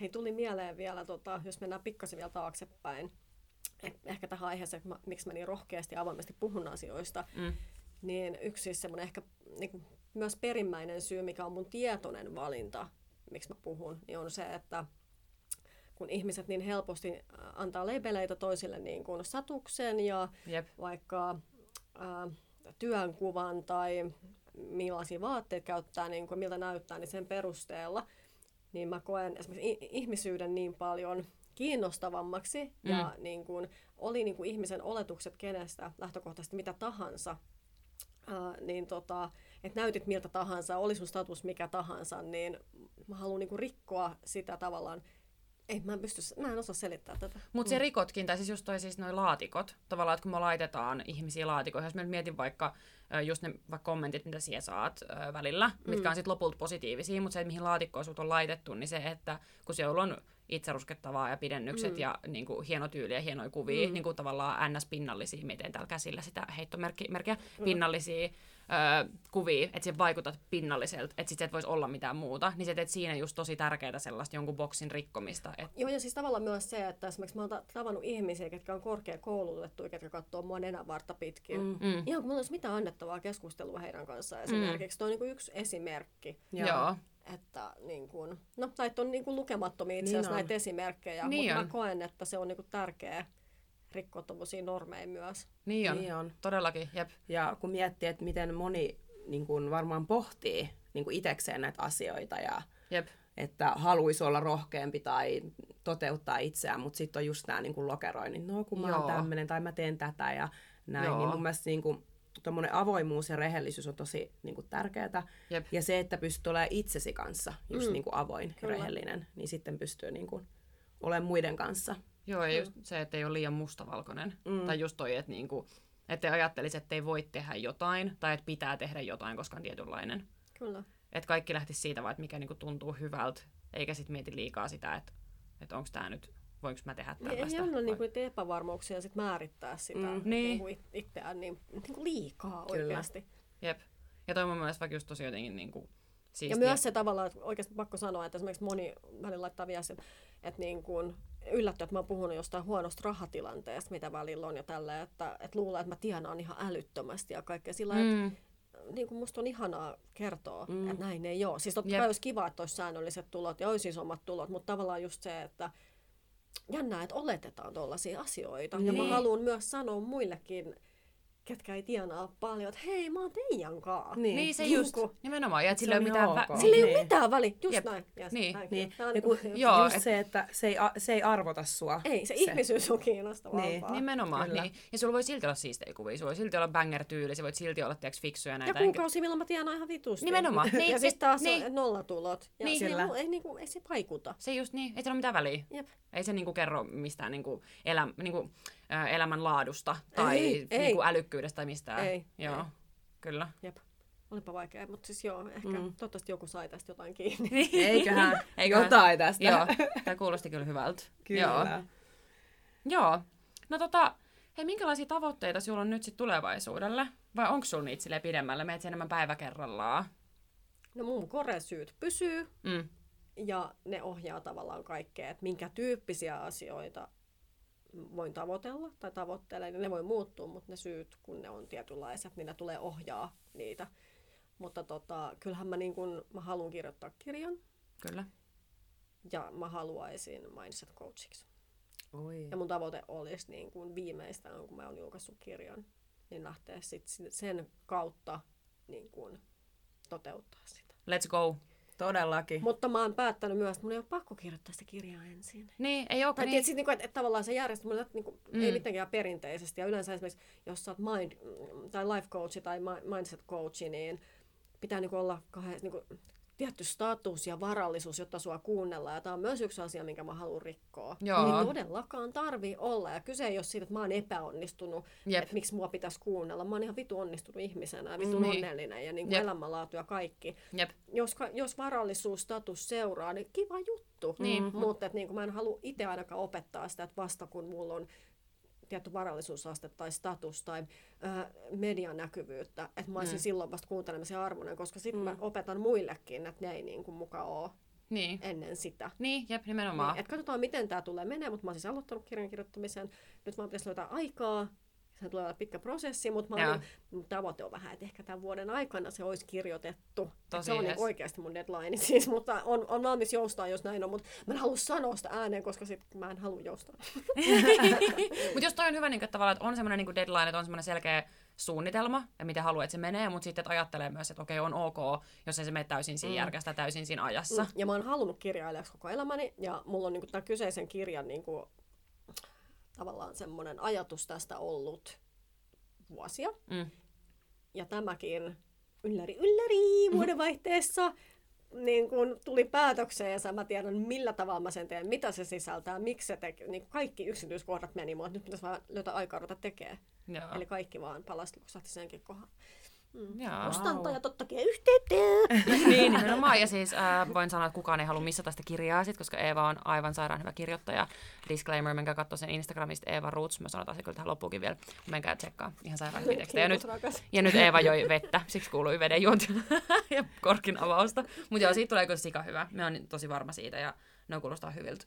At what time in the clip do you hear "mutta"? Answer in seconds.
47.52-47.70, 57.20-57.32, 91.44-91.60, 106.80-106.96, 164.48-164.72, 204.86-205.06, 230.46-230.72, 234.58-234.84, 252.62-252.88, 284.80-285.10, 301.50-301.64, 306.30-306.56, 312.28-312.62, 314.10-314.28, 318.52-318.64, 323.28-323.44, 348.14-348.30, 371.50-371.64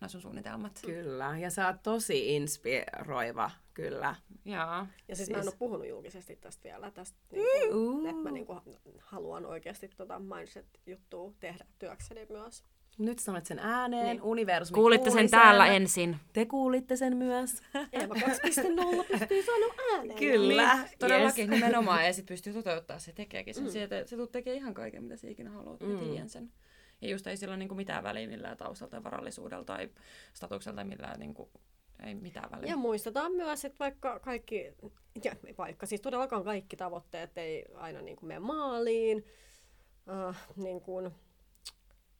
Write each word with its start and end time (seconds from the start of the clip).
Nämä 0.00 0.08
sun 0.08 0.20
suunnitelmat. 0.20 0.80
Kyllä, 0.86 1.38
ja 1.38 1.50
sä 1.50 1.66
oot 1.66 1.82
tosi 1.82 2.36
inspiroiva, 2.36 3.50
kyllä. 3.74 4.14
Joo. 4.44 4.56
Ja 4.56 4.86
siis, 5.06 5.18
siis 5.18 5.30
mä 5.30 5.36
en 5.36 5.42
Siis- 5.42 5.52
ole 5.54 5.58
puhunut 5.58 5.88
julkisesti 5.88 6.36
tästä 6.36 6.62
vielä, 6.64 6.90
tästä 6.90 7.18
niin 7.32 7.70
kuin, 7.72 8.06
että 8.06 8.22
mä 8.22 8.30
niin 8.30 8.46
kuin, 8.46 8.60
haluan 9.00 9.46
oikeasti 9.46 9.88
tota 9.96 10.18
mindset-juttua 10.18 11.32
tehdä 11.40 11.64
työkseni 11.78 12.26
myös. 12.30 12.64
Nyt 12.98 13.18
sanot 13.18 13.46
sen 13.46 13.58
ääneen, 13.58 14.06
Niin. 14.06 14.22
universumi 14.22 14.74
Kuulitte 14.74 15.10
sen 15.10 15.16
kuuli 15.16 15.28
täällä 15.28 15.66
ensin. 15.66 16.16
Te 16.32 16.46
kuulitte 16.46 16.96
sen 16.96 17.16
myös. 17.16 17.62
Eeva 17.92 18.14
2.0 18.14 19.04
pystyy 19.18 19.42
sanoa 19.42 19.74
ääneen. 19.96 20.18
Kyllä. 20.18 20.74
Niin, 20.76 20.88
todellakin 20.98 21.50
nimenomaan. 21.50 22.06
Ja 22.06 22.12
sitten 22.12 22.34
pystyy 22.34 22.52
toteuttaa 22.52 22.98
se 22.98 23.12
tekeekin 23.12 23.54
sen. 23.54 23.64
Mm. 23.64 23.70
Sieltä, 23.70 24.06
se 24.06 24.16
tulet 24.16 24.32
tekee 24.32 24.54
ihan 24.54 24.74
kaiken, 24.74 25.02
mitä 25.02 25.16
sä 25.16 25.28
ikinä 25.28 25.50
haluat. 25.50 25.80
Mm. 25.80 25.98
tiedän 25.98 26.28
sen. 26.28 26.52
Ja 27.00 27.08
just 27.08 27.26
ei 27.26 27.36
sillä 27.36 27.52
ole 27.52 27.56
niinku 27.58 27.74
mitään 27.74 28.04
väliä 28.04 28.28
millään 28.28 28.56
taustalta 28.56 28.90
tai 28.90 29.04
varallisuudella 29.04 29.64
tai 29.64 29.88
statukselta 30.34 30.76
tai 30.76 30.84
millään 30.84 31.20
niinku, 31.20 31.50
ei 32.06 32.14
mitään 32.14 32.50
väliä. 32.50 32.70
Ja 32.70 32.76
muistetaan 32.76 33.32
myös, 33.32 33.64
että 33.64 33.78
vaikka 33.78 34.20
kaikki, 34.20 34.74
ja 35.24 35.32
vaikka 35.58 35.86
siis 35.86 36.00
todellakaan 36.00 36.44
kaikki 36.44 36.76
tavoitteet 36.76 37.38
ei 37.38 37.64
aina 37.74 38.00
niin 38.02 38.16
kuin 38.16 38.28
mene 38.28 38.40
maaliin, 38.40 39.24
äh, 40.28 40.46
niin 40.56 40.80
kuin, 40.80 41.10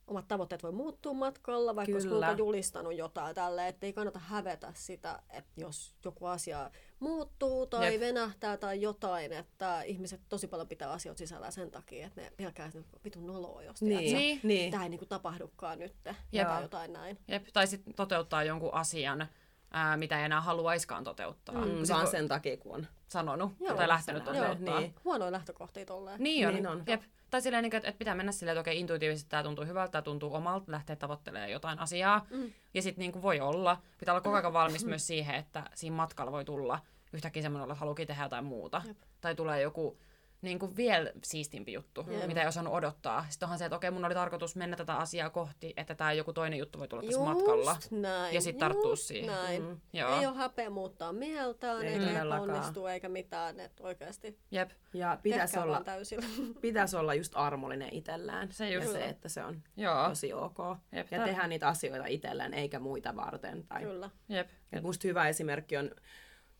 omat 0.06 0.28
tavoitteet 0.28 0.62
voi 0.62 0.72
muuttua 0.72 1.12
matkalla, 1.12 1.76
vaikka 1.76 1.92
olisi 1.94 2.08
Kyllä. 2.08 2.26
kuinka 2.26 2.38
julistanut 2.42 2.94
jotain 2.94 3.34
tälle, 3.34 3.68
että 3.68 3.86
ei 3.86 3.92
kannata 3.92 4.18
hävetä 4.18 4.72
sitä, 4.74 5.22
että 5.30 5.60
jos 5.60 5.94
joku 6.04 6.26
asia 6.26 6.70
muuttuu 7.00 7.66
tai 7.66 7.92
Jep. 7.92 8.00
Venähtää 8.00 8.56
tai 8.56 8.80
jotain, 8.80 9.32
että 9.32 9.82
ihmiset 9.82 10.20
tosi 10.28 10.46
paljon 10.48 10.68
pitää 10.68 10.90
asioita 10.90 11.18
sisällä 11.18 11.50
sen 11.50 11.70
takia, 11.70 12.06
että 12.06 12.20
ne 12.20 12.32
pelkää 12.36 12.70
sitä 12.70 12.84
vitun 13.04 13.26
noloa, 13.26 13.62
jos 13.62 13.82
Niin, 13.82 14.16
Niin. 14.16 14.40
niin. 14.42 14.70
tämä 14.70 14.82
ei 14.82 14.88
niin 14.88 14.98
kuin 14.98 15.08
tapahdukaan 15.08 15.78
nyt, 15.78 15.94
Jep. 16.32 16.48
tai 16.48 16.62
jotain 16.62 16.92
näin. 16.92 17.18
Jep. 17.28 17.46
Tai 17.52 17.66
sitten 17.66 17.94
toteuttaa 17.94 18.44
jonkun 18.44 18.74
asian, 18.74 19.26
ää, 19.72 19.96
mitä 19.96 20.18
ei 20.18 20.24
enää 20.24 20.40
haluaiskaan 20.40 21.04
toteuttaa. 21.04 21.54
Mm, 21.54 21.70
vaan 21.88 22.06
sen 22.06 22.28
takia, 22.28 22.56
kun 22.56 22.74
on. 22.74 22.86
sanonut 23.08 23.52
Joo, 23.60 23.76
tai 23.76 23.88
lähtenyt 23.88 24.24
toteuttaa. 24.24 24.74
Joo, 24.74 24.80
Niin. 24.80 24.94
Huonoja 25.04 25.32
lähtökohtia 25.32 25.86
tolleen. 25.86 26.22
Niin 26.22 26.48
on. 26.48 26.54
Niin 26.54 26.66
on. 26.66 26.82
Jep. 26.86 27.02
Tai 27.30 27.42
silleen, 27.42 27.62
niin 27.62 27.76
että 27.76 27.88
että 27.88 27.98
pitää 27.98 28.14
mennä 28.14 28.32
silleen, 28.32 28.52
että 28.52 28.60
okei, 28.60 28.80
intuitiivisesti 28.80 29.30
tämä 29.30 29.42
tuntuu 29.42 29.64
hyvältä, 29.64 29.92
tämä 29.92 30.02
tuntuu 30.02 30.34
omalta, 30.34 30.72
lähtee 30.72 30.96
tavoittelemaan 30.96 31.50
jotain 31.50 31.78
asiaa. 31.78 32.26
Mm. 32.30 32.52
Ja 32.74 32.82
sitten 32.82 33.02
niin 33.02 33.22
voi 33.22 33.40
olla, 33.40 33.76
pitää 33.98 34.14
olla 34.14 34.20
koko 34.20 34.36
ajan 34.36 34.52
valmis 34.52 34.84
myös 34.92 35.06
siihen, 35.06 35.34
että 35.34 35.62
siinä 35.74 35.96
matkalla 35.96 36.32
voi 36.32 36.44
tulla 36.44 36.78
yhtäkkiä 37.12 37.42
semmoinen, 37.42 37.70
että 37.70 37.80
haluukin 37.80 38.06
tehdä 38.06 38.22
jotain 38.22 38.44
muuta. 38.44 38.82
Jep. 38.86 38.96
Tai 39.20 39.34
tulee 39.34 39.60
joku 39.60 39.98
niin 40.42 40.58
kuin 40.58 40.76
vielä 40.76 41.12
siistimpi 41.24 41.72
juttu, 41.72 42.04
Jep. 42.10 42.26
mitä 42.26 42.42
ei 42.42 42.48
osannut 42.48 42.74
odottaa. 42.74 43.26
Sitten 43.28 43.46
onhan 43.46 43.58
se, 43.58 43.64
että 43.64 43.76
okei, 43.76 43.90
mun 43.90 44.04
oli 44.04 44.14
tarkoitus 44.14 44.56
mennä 44.56 44.76
tätä 44.76 44.96
asiaa 44.96 45.30
kohti, 45.30 45.74
että 45.76 45.94
tämä 45.94 46.12
joku 46.12 46.32
toinen 46.32 46.58
juttu 46.58 46.78
voi 46.78 46.88
tulla 46.88 47.02
tässä 47.02 47.20
matkalla. 47.20 47.76
näin. 47.90 48.34
Ja 48.34 48.40
sit 48.40 48.58
tarttuu 48.58 48.90
just 48.90 49.02
siihen. 49.02 49.26
Näin. 49.26 49.62
Mm. 49.62 49.80
Joo. 49.92 50.18
Ei 50.20 50.26
ole 50.26 50.36
häpeä 50.36 50.70
muuttaa 50.70 51.12
mieltään, 51.12 51.82
Ei 51.82 51.94
eikä 51.94 52.22
epäonnistua, 52.22 52.92
eikä 52.92 53.08
mitään. 53.08 53.60
Että 53.60 53.82
oikeasti 53.82 54.38
Jep. 54.50 54.70
Ja 54.94 55.18
pitäisi 55.22 55.58
olla, 55.58 55.82
pitäisi 56.60 56.96
olla 56.96 57.14
just 57.14 57.32
armollinen 57.36 57.94
itsellään. 57.94 58.52
Se 58.52 58.70
ja 58.70 58.74
just. 58.74 58.92
se, 58.92 59.04
että 59.04 59.28
se 59.28 59.44
on 59.44 59.62
Joo. 59.76 60.08
tosi 60.08 60.32
ok. 60.32 60.58
Jep. 60.92 61.06
Ja 61.10 61.18
Tää- 61.18 61.26
tehdä 61.26 61.46
niitä 61.46 61.68
asioita 61.68 62.06
itsellään, 62.06 62.54
eikä 62.54 62.78
muita 62.78 63.16
varten. 63.16 63.66
Tai... 63.66 63.82
Kyllä. 63.82 64.10
Jep. 64.28 64.48
Et 64.72 64.82
musta 64.82 65.08
hyvä 65.08 65.28
esimerkki 65.28 65.76
on, 65.76 65.90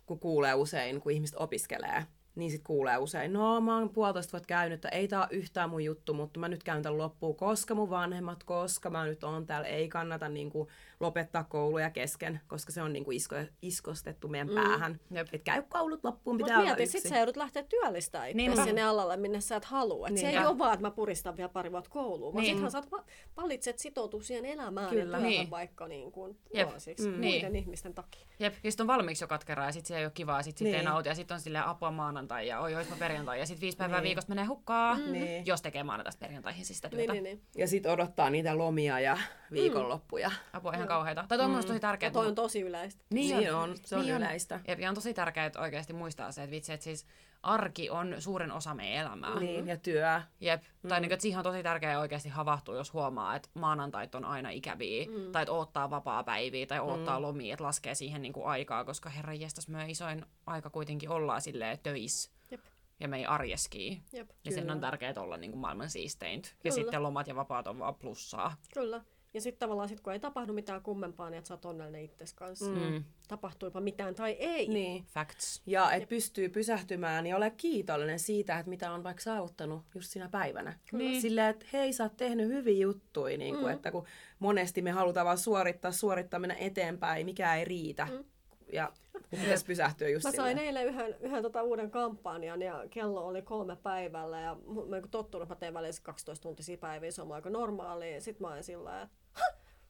kun 0.06 0.18
kuulee 0.20 0.54
usein, 0.54 1.00
kun 1.00 1.12
ihmiset 1.12 1.36
opiskelee, 1.38 2.06
niin 2.34 2.50
sit 2.50 2.62
kuulee 2.62 2.98
usein, 2.98 3.32
no 3.32 3.60
mä 3.60 3.78
oon 3.78 3.90
puolitoista 3.90 4.32
vuotta 4.32 4.46
käynyt, 4.46 4.74
että 4.74 4.88
ei 4.88 5.08
tää 5.08 5.20
ole 5.20 5.28
yhtään 5.30 5.70
mun 5.70 5.84
juttu, 5.84 6.14
mutta 6.14 6.40
mä 6.40 6.48
nyt 6.48 6.64
käyn 6.64 6.82
tämän 6.82 6.98
loppuun, 6.98 7.36
koska 7.36 7.74
mun 7.74 7.90
vanhemmat, 7.90 8.44
koska 8.44 8.90
mä 8.90 9.04
nyt 9.04 9.24
oon 9.24 9.46
täällä, 9.46 9.68
ei 9.68 9.88
kannata 9.88 10.28
niin 10.28 10.50
kuin, 10.50 10.68
lopettaa 11.02 11.44
kouluja 11.44 11.90
kesken, 11.90 12.40
koska 12.46 12.72
se 12.72 12.82
on 12.82 12.92
niin 12.92 13.04
kuin, 13.04 13.16
isko, 13.16 13.36
iskostettu 13.62 14.28
meidän 14.28 14.48
mm. 14.48 14.54
päähän. 14.54 15.00
Jep. 15.10 15.26
Että 15.32 15.44
käy 15.44 15.62
koulut 15.62 16.04
loppuun, 16.04 16.36
pitää 16.36 16.56
olla 16.58 16.66
mieti, 16.66 16.82
yksi. 16.82 17.00
sit 17.00 17.08
sä 17.08 17.16
joudut 17.16 17.36
lähteä 17.36 17.62
työllistämään 17.62 18.28
itse 18.30 18.36
Niinpä. 18.36 18.64
sinne 18.64 18.82
alalle, 18.82 19.16
minne 19.16 19.40
sä 19.40 19.56
et 19.56 19.64
halua. 19.64 20.08
Et 20.08 20.16
se 20.18 20.28
ei 20.28 20.38
ole 20.38 20.58
vaan, 20.58 20.74
että 20.74 20.86
mä 20.86 20.90
puristan 20.90 21.36
vielä 21.36 21.48
pari 21.48 21.72
vuotta 21.72 21.90
kouluun, 21.90 22.34
vaan 22.34 22.42
Niin. 22.42 22.56
sittenhän 22.56 22.70
sä 22.70 23.04
valitset 23.36 23.78
sitoutua 23.78 24.22
siihen 24.22 24.44
elämään 24.44 24.90
Kyllä. 24.90 25.16
ja 25.16 25.22
Niin. 25.22 25.50
vaikka 25.50 25.88
niin 25.88 26.12
kuin 26.12 26.38
vuosiksi 26.72 27.08
Mm. 27.08 27.14
muiden 27.14 27.52
Niin. 27.52 27.56
ihmisten 27.56 27.94
takia. 27.94 28.26
Jep, 28.38 28.54
ja 28.64 28.70
sitten 28.70 28.84
on 28.84 28.88
valmiiksi 28.88 29.24
jo 29.24 29.28
katkeraa 29.28 29.66
ja 29.66 29.72
sitten 29.72 29.88
se 29.88 29.98
ei 29.98 30.04
ole 30.04 30.12
kivaa, 30.14 30.42
sitten 30.42 30.58
sit 30.58 30.64
Niin. 30.64 30.78
ei 30.78 30.84
nauti 30.84 31.08
ja 31.08 31.14
sitten 31.14 31.34
on 31.34 31.40
silleen 31.40 31.64
apua 31.64 31.90
maanantai 31.90 32.48
ja 32.48 32.60
oi 32.60 32.74
oispa 32.74 32.96
perjantai 32.98 33.38
ja 33.38 33.46
sitten 33.46 33.60
viisi 33.60 33.76
päivää 33.76 33.98
Niin. 34.00 34.04
viikosta 34.04 34.28
menee 34.28 34.44
hukkaa, 34.44 34.98
Niin. 34.98 35.46
jos 35.46 35.62
tekee 35.62 35.82
maanantaista 35.82 36.20
perjantaihin 36.20 36.64
siis 36.64 36.78
sitä 36.78 36.88
Niin, 36.88 36.96
työtä. 36.96 37.12
niin, 37.12 37.24
niin. 37.24 37.40
Ja 37.56 37.68
sitten 37.68 37.92
odottaa 37.92 38.30
niitä 38.30 38.58
lomia 38.58 39.00
ja 39.00 39.18
viikonloppuja. 39.52 40.30
Apua 40.52 40.70
on 40.70 40.74
ihan 40.74 40.88
kauheita. 40.92 41.24
Tai 41.28 41.38
toi 41.38 41.44
on 41.44 41.50
mm. 41.50 41.60
tosi 41.60 41.72
Ja 41.72 41.80
tärkeää. 41.80 42.12
toi 42.12 42.26
on 42.26 42.34
tosi 42.34 42.60
yleistä. 42.60 43.04
Niin 43.10 43.54
on, 43.54 43.76
se 43.84 43.96
on 43.96 44.02
Niin 44.02 44.14
yleistä. 44.14 44.60
Jep, 44.68 44.80
ja 44.80 44.88
on 44.88 44.94
tosi 44.94 45.14
tärkeää 45.14 45.46
että 45.46 45.60
oikeasti 45.60 45.92
muistaa 45.92 46.32
se, 46.32 46.42
että 46.42 46.50
vitsi, 46.50 46.72
että 46.72 46.84
siis 46.84 47.06
arki 47.42 47.90
on 47.90 48.14
suurin 48.18 48.52
osa 48.52 48.74
meidän 48.74 49.06
elämää. 49.06 49.40
Niin, 49.40 49.68
ja 49.68 49.76
työ. 49.76 50.20
Jep. 50.40 50.62
Tai 50.88 51.00
niin, 51.00 51.12
että 51.12 51.22
siihen 51.22 51.38
on 51.38 51.44
tosi 51.44 51.62
tärkeää 51.62 52.00
oikeasti 52.00 52.28
havahtua, 52.28 52.76
jos 52.76 52.92
huomaa, 52.92 53.36
että 53.36 53.48
maanantait 53.54 54.14
on 54.14 54.24
aina 54.24 54.50
ikäviä, 54.50 55.06
mm. 55.06 55.32
tai 55.32 55.42
että 55.42 55.52
odottaa 55.52 55.90
vapaa-päiviä, 55.90 56.66
tai 56.66 56.80
odottaa 56.80 57.18
mm. 57.18 57.22
lomia, 57.22 57.54
että 57.54 57.64
laskee 57.64 57.94
siihen 57.94 58.22
niin 58.22 58.32
kuin 58.32 58.46
aikaa, 58.46 58.84
koska 58.84 59.10
herran 59.10 59.40
jestas, 59.40 59.68
me 59.68 59.90
isoin 59.90 60.26
aika 60.46 60.70
kuitenkin 60.70 61.10
ollaan 61.10 61.42
silleen 61.42 61.78
töissä. 61.82 62.30
Jep. 62.50 62.60
Ja 63.00 63.08
me 63.08 63.16
ei 63.18 63.26
arjeskii. 63.26 64.02
Jep. 64.12 64.30
Ja 64.44 64.52
sen 64.52 64.70
on 64.70 64.80
tärkeää 64.80 65.14
olla 65.16 65.36
niin 65.36 65.50
kuin 65.50 65.60
maailman 65.60 65.90
siisteintä. 65.90 66.48
Ja 66.64 66.72
sitten 66.72 67.02
lomat 67.02 67.26
ja 67.26 67.34
vapaat 67.34 67.66
on 67.66 67.78
vaan 67.78 67.94
plussaa. 67.94 68.56
Kyllä. 68.74 69.00
Ja 69.34 69.40
sitten 69.40 69.58
tavallaan, 69.60 69.88
sit, 69.88 70.00
kun 70.00 70.12
ei 70.12 70.20
tapahdu 70.20 70.52
mitään 70.52 70.82
kummempaa, 70.82 71.30
niin 71.30 71.38
että 71.38 71.48
sä 71.48 71.54
oot 71.54 71.64
onnellinen 71.64 72.04
itses 72.04 72.34
kanssa. 72.34 72.70
Mm. 72.70 73.04
Tapahtuipa 73.28 73.80
mitään 73.80 74.14
tai 74.14 74.32
ei. 74.32 74.68
Niin. 74.68 75.04
Facts. 75.04 75.62
Ja 75.66 75.92
että 75.92 76.08
pystyy 76.08 76.48
pysähtymään 76.48 77.26
ja 77.26 77.36
ole 77.36 77.50
kiitollinen 77.50 78.18
siitä, 78.18 78.58
että 78.58 78.70
mitä 78.70 78.92
on 78.92 79.04
vaikka 79.04 79.22
saavuttanut 79.22 79.82
just 79.94 80.10
siinä 80.10 80.28
päivänä. 80.28 80.78
Niin. 80.92 81.20
Silleen, 81.22 81.50
että 81.50 81.66
hei, 81.72 81.92
sä 81.92 82.02
oot 82.02 82.16
tehnyt 82.16 82.48
hyviä 82.48 82.82
juttuja, 82.82 83.38
niin 83.38 83.54
kuin, 83.54 83.66
mm. 83.66 83.72
että 83.72 83.90
kun 83.90 84.06
monesti 84.38 84.82
me 84.82 84.90
halutaan 84.90 85.26
vaan 85.26 85.38
suorittaa, 85.38 85.92
suorittaa, 85.92 86.40
mennä 86.40 86.56
eteenpäin, 86.58 87.26
mikä 87.26 87.54
ei 87.54 87.64
riitä. 87.64 88.08
Mm. 88.10 88.24
Ja 88.72 88.92
pitäisi 89.30 89.64
pysähtyä 89.64 90.08
just 90.08 90.24
Mä 90.24 90.32
sain 90.32 90.48
silleen. 90.58 90.66
eilen 90.66 90.86
yhden, 90.86 91.14
yhden 91.20 91.42
tota 91.42 91.62
uuden 91.62 91.90
kampanjan 91.90 92.62
ja 92.62 92.84
kello 92.90 93.26
oli 93.26 93.42
kolme 93.42 93.76
päivällä 93.76 94.40
ja 94.40 94.54
mä 94.88 94.96
oon 94.96 95.08
tottunut, 95.10 95.42
että 95.42 95.54
mä 95.54 95.58
teen 95.58 95.74
välissä 95.74 96.02
12 96.02 96.42
tuntisia 96.42 96.78
päiviä, 96.78 97.10
se 97.10 97.22
on 97.22 97.32
aika 97.32 97.50
normaalia. 97.50 98.20
Sitten 98.20 98.46
mä 98.46 98.52
olin 98.52 98.64
sillä 98.64 99.02
että 99.02 99.14
"Hah, 99.14 99.21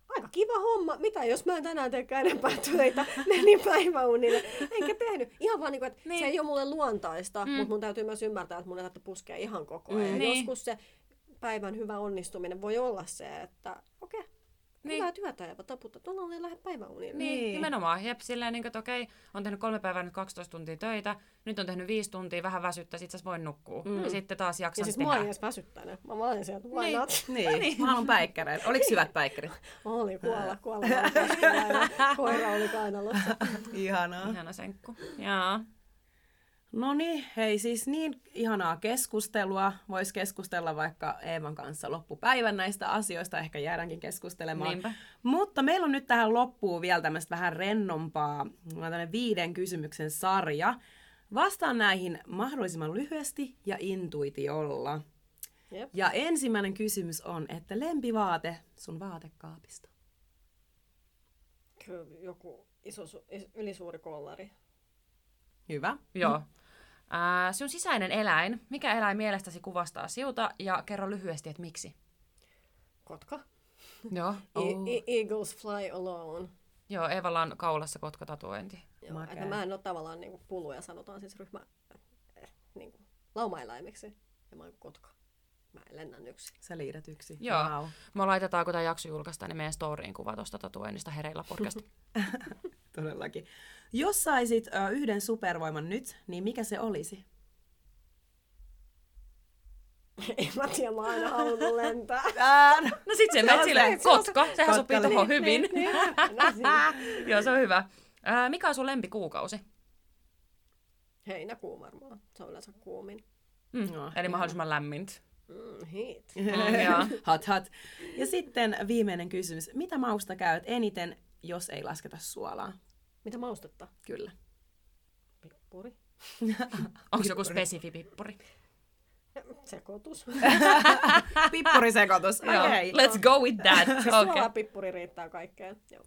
aika 0.08 0.28
kiva 0.28 0.58
homma, 0.58 0.96
mitä 0.96 1.24
jos 1.24 1.44
mä 1.44 1.56
en 1.56 1.62
tänään 1.62 1.90
teekään 1.90 2.26
enempää 2.26 2.56
töitä, 2.56 3.06
menin 3.36 3.60
päiväunille, 3.60 4.44
enkä 4.70 4.94
tehnyt. 4.94 5.28
Ihan 5.40 5.60
vaan 5.60 5.72
niin 5.72 5.80
kuin, 5.80 5.92
että 5.92 6.08
Niin. 6.08 6.18
se 6.18 6.24
ei 6.26 6.40
ole 6.40 6.46
mulle 6.46 6.70
luontaista, 6.70 7.44
mm. 7.46 7.52
mutta 7.52 7.68
mun 7.68 7.80
täytyy 7.80 8.04
myös 8.04 8.22
ymmärtää, 8.22 8.58
että 8.58 8.68
mun 8.68 8.78
ei 8.78 8.82
tarvitse 8.82 9.04
puskea 9.04 9.36
ihan 9.36 9.66
koko 9.66 9.92
ajan. 9.94 10.06
Mm. 10.06 10.12
Mm. 10.12 10.18
Niin. 10.18 10.38
Joskus 10.38 10.64
se 10.64 10.78
päivän 11.40 11.76
hyvä 11.76 11.98
onnistuminen 11.98 12.60
voi 12.60 12.78
olla 12.78 13.02
se, 13.06 13.40
että 13.40 13.82
okei, 14.00 14.20
okay, 14.20 14.31
Niin. 14.82 14.96
hyvää 14.96 15.12
työtä 15.12 15.44
ja 15.46 15.54
taputta, 15.54 16.00
tuolla 16.00 16.22
oli 16.22 16.42
lähde 16.42 16.56
päiväunille. 16.56 17.18
Niin, 17.18 17.40
Niin. 17.40 17.52
nimenomaan. 17.54 18.04
Jep, 18.04 18.20
silleen, 18.20 18.52
niin 18.52 18.66
että 18.66 18.78
okei, 18.78 19.08
on 19.34 19.42
tehnyt 19.42 19.60
kolme 19.60 19.78
päivää 19.78 20.02
nyt 20.02 20.12
12 20.12 20.50
tuntia 20.50 20.76
töitä, 20.76 21.16
nyt 21.44 21.58
on 21.58 21.66
tehnyt 21.66 21.86
viisi 21.86 22.10
tuntia, 22.10 22.42
vähän 22.42 22.62
väsyttä, 22.62 22.98
sit 22.98 23.10
sä 23.10 23.18
voin 23.24 23.44
nukkua. 23.44 23.82
Mm. 23.84 24.04
Ja 24.04 24.10
sitten 24.10 24.36
taas 24.38 24.60
jaksan 24.60 24.82
Ja 24.82 24.84
siis 24.84 24.96
tehdä. 24.96 25.08
mä 25.10 25.14
olin 25.16 25.24
edes 25.26 25.42
väsyttänyt. 25.42 26.04
Mä 26.04 26.18
vaan 26.18 26.32
olin 26.32 26.44
sieltä, 26.44 26.68
why 26.68 26.82
Niin. 26.84 26.98
not? 26.98 27.24
Niin, 27.28 27.80
mä 27.80 27.86
haluan 27.86 28.06
päikkäreitä. 28.06 28.68
Oliko 28.68 28.84
hyvät 28.90 29.12
päikkärit? 29.12 29.52
Oli 29.84 30.18
kuolla, 30.18 30.56
kuolla. 30.56 30.86
ja 30.86 31.10
koira 32.16 32.48
oli 32.52 32.68
kainalossa. 32.68 33.36
Ihanaa. 33.72 34.28
Ihana 34.30 34.52
senkku. 34.52 34.96
Jaa. 35.18 35.60
No 36.72 36.94
niin, 36.94 37.24
hei 37.36 37.58
siis 37.58 37.86
niin 37.86 38.22
ihanaa 38.34 38.76
keskustelua. 38.76 39.72
Voisi 39.88 40.14
keskustella 40.14 40.76
vaikka 40.76 41.18
Eevan 41.22 41.54
kanssa 41.54 41.90
loppupäivän 41.90 42.56
näistä 42.56 42.88
asioista, 42.88 43.38
ehkä 43.38 43.58
jäädäänkin 43.58 44.00
keskustelemaan. 44.00 44.70
Niinpä. 44.70 44.92
Mutta 45.22 45.62
meillä 45.62 45.84
on 45.84 45.92
nyt 45.92 46.06
tähän 46.06 46.34
loppuun 46.34 46.80
vielä 46.80 47.02
tämmöistä 47.02 47.34
vähän 47.34 47.52
rennompaa, 47.52 48.46
viiden 49.12 49.54
kysymyksen 49.54 50.10
sarja. 50.10 50.74
Vastaan 51.34 51.78
näihin 51.78 52.18
mahdollisimman 52.26 52.94
lyhyesti 52.94 53.56
ja 53.66 53.76
intuitiolla. 53.80 55.00
Jep. 55.70 55.90
Ja 55.94 56.10
ensimmäinen 56.10 56.74
kysymys 56.74 57.20
on, 57.20 57.46
että 57.48 57.80
lempivaate 57.80 58.56
sun 58.76 59.00
vaatekaapista. 59.00 59.88
Kyllä 61.84 62.18
joku 62.20 62.66
iso, 62.84 63.02
su- 63.04 63.24
is- 63.30 63.48
ylisuuri 63.54 63.98
kollari. 63.98 64.50
Hyvä. 65.68 65.96
Joo. 66.14 66.42
Ää, 67.14 67.52
sun 67.52 67.68
sisäinen 67.68 68.12
eläin. 68.12 68.66
Mikä 68.70 68.94
eläin 68.94 69.16
mielestäsi 69.16 69.60
kuvastaa 69.60 70.08
siuta 70.08 70.50
ja 70.58 70.82
kerro 70.86 71.10
lyhyesti, 71.10 71.50
että 71.50 71.62
miksi. 71.62 71.94
Kotka. 73.04 73.40
Joo. 74.10 74.34
Oh. 74.54 74.64
E- 74.88 75.02
eagles 75.20 75.56
fly 75.56 75.90
alone. 75.92 76.48
Joo, 76.88 77.08
Eevalla 77.08 77.42
on 77.42 77.54
kaulassa 77.56 77.98
kotkatatuointi. 77.98 78.84
Joo, 79.02 79.12
Makea. 79.12 79.32
että 79.32 79.46
mä 79.46 79.62
en 79.62 79.72
ole 79.72 79.80
tavallaan 79.82 80.20
niinku 80.20 80.40
puluja, 80.48 80.80
sanotaan 80.80 81.20
siis 81.20 81.36
ryhmä 81.36 81.60
eh, 82.36 82.52
niinku, 82.74 82.98
laumaeläimeksi. 83.34 84.16
Ja 84.50 84.56
mä 84.56 84.62
oon 84.64 84.72
kotka. 84.78 85.08
Mä 85.72 85.80
lennän 85.90 86.26
yksin. 86.26 86.56
Sä 86.60 86.78
liidät 86.78 87.08
yksi. 87.08 87.36
Joo. 87.40 87.64
Wow. 87.68 87.88
Me 88.14 88.26
laitetaan, 88.26 88.64
kun 88.64 88.72
tämä 88.72 88.82
jakso 88.82 89.08
julkaistaan, 89.08 89.48
niin 89.48 89.56
meidän 89.56 89.72
storyin 89.72 90.14
kuva 90.14 90.36
tuosta 90.36 90.58
tatuoinnista 90.58 91.10
Hereillä 91.10 91.44
podcast. 91.48 91.78
Todellakin. 92.92 93.46
Jos 93.92 94.24
saisit 94.24 94.66
ö, 94.66 94.88
yhden 94.88 95.20
supervoiman 95.20 95.88
nyt, 95.88 96.16
niin 96.26 96.44
mikä 96.44 96.64
se 96.64 96.80
olisi? 96.80 97.24
en 100.38 100.48
mä 100.56 100.68
tiedä, 100.68 100.92
mä 100.92 101.02
aina 101.02 101.28
halunnut 101.28 101.74
lentää. 101.74 102.22
Ää, 102.36 102.80
no. 102.80 102.88
No 103.06 103.14
sit 103.16 103.32
se 103.32 103.42
menet 103.42 103.64
silleen, 103.64 103.98
se. 103.98 104.02
kotka, 104.02 104.44
sehän 104.44 104.56
Kotka 104.56 104.74
sopii 104.74 105.00
tuohon 105.00 105.28
hyvin. 105.28 105.68
Niin, 105.72 105.96
no 106.16 106.52
siinä. 106.54 106.94
Joo, 107.30 107.42
se 107.42 107.50
on 107.50 107.58
hyvä. 107.58 107.84
Ää, 108.22 108.48
mikä 108.48 108.68
on 108.68 108.74
sun 108.74 108.86
lempikuukausi? 108.86 109.60
Heinäkuu 111.26 111.80
varmaan. 111.80 112.20
Se 112.34 112.42
on 112.42 112.50
yleensä 112.50 112.72
kuumin. 112.80 113.24
Mm. 113.72 113.92
No, 113.92 114.12
Eli 114.16 114.28
mahdollisimman 114.28 114.68
lämmintä. 114.70 115.12
Mm, 115.48 115.86
heat. 115.86 116.24
Mm, 116.34 116.80
joo. 116.84 116.98
hot, 117.26 117.48
hot. 117.48 117.64
Ja 118.16 118.26
sitten 118.26 118.76
viimeinen 118.88 119.28
kysymys. 119.28 119.70
Mitä 119.74 119.98
mausta 119.98 120.36
käyt 120.36 120.62
eniten, 120.66 121.16
jos 121.42 121.68
ei 121.68 121.82
lasketa 121.82 122.16
suolaa? 122.18 122.72
Mitä 123.24 123.38
maustetta? 123.38 123.88
Kyllä. 124.06 124.32
Pippuri. 125.40 125.96
Onko 127.12 127.28
joku 127.28 127.44
spesifi 127.44 127.90
pippuri? 127.90 128.38
Sekoitus. 129.64 130.26
Pippurisekoitus. 131.52 132.42
Joo. 132.42 132.64
Okei. 132.64 132.92
Let's 132.92 133.18
go 133.18 133.40
with 133.40 133.62
that. 133.62 133.88
Okay. 134.28 134.50
pippuri 134.50 134.90
riittää 134.90 135.28
kaikkeen. 135.28 135.80
Joo. 135.90 136.04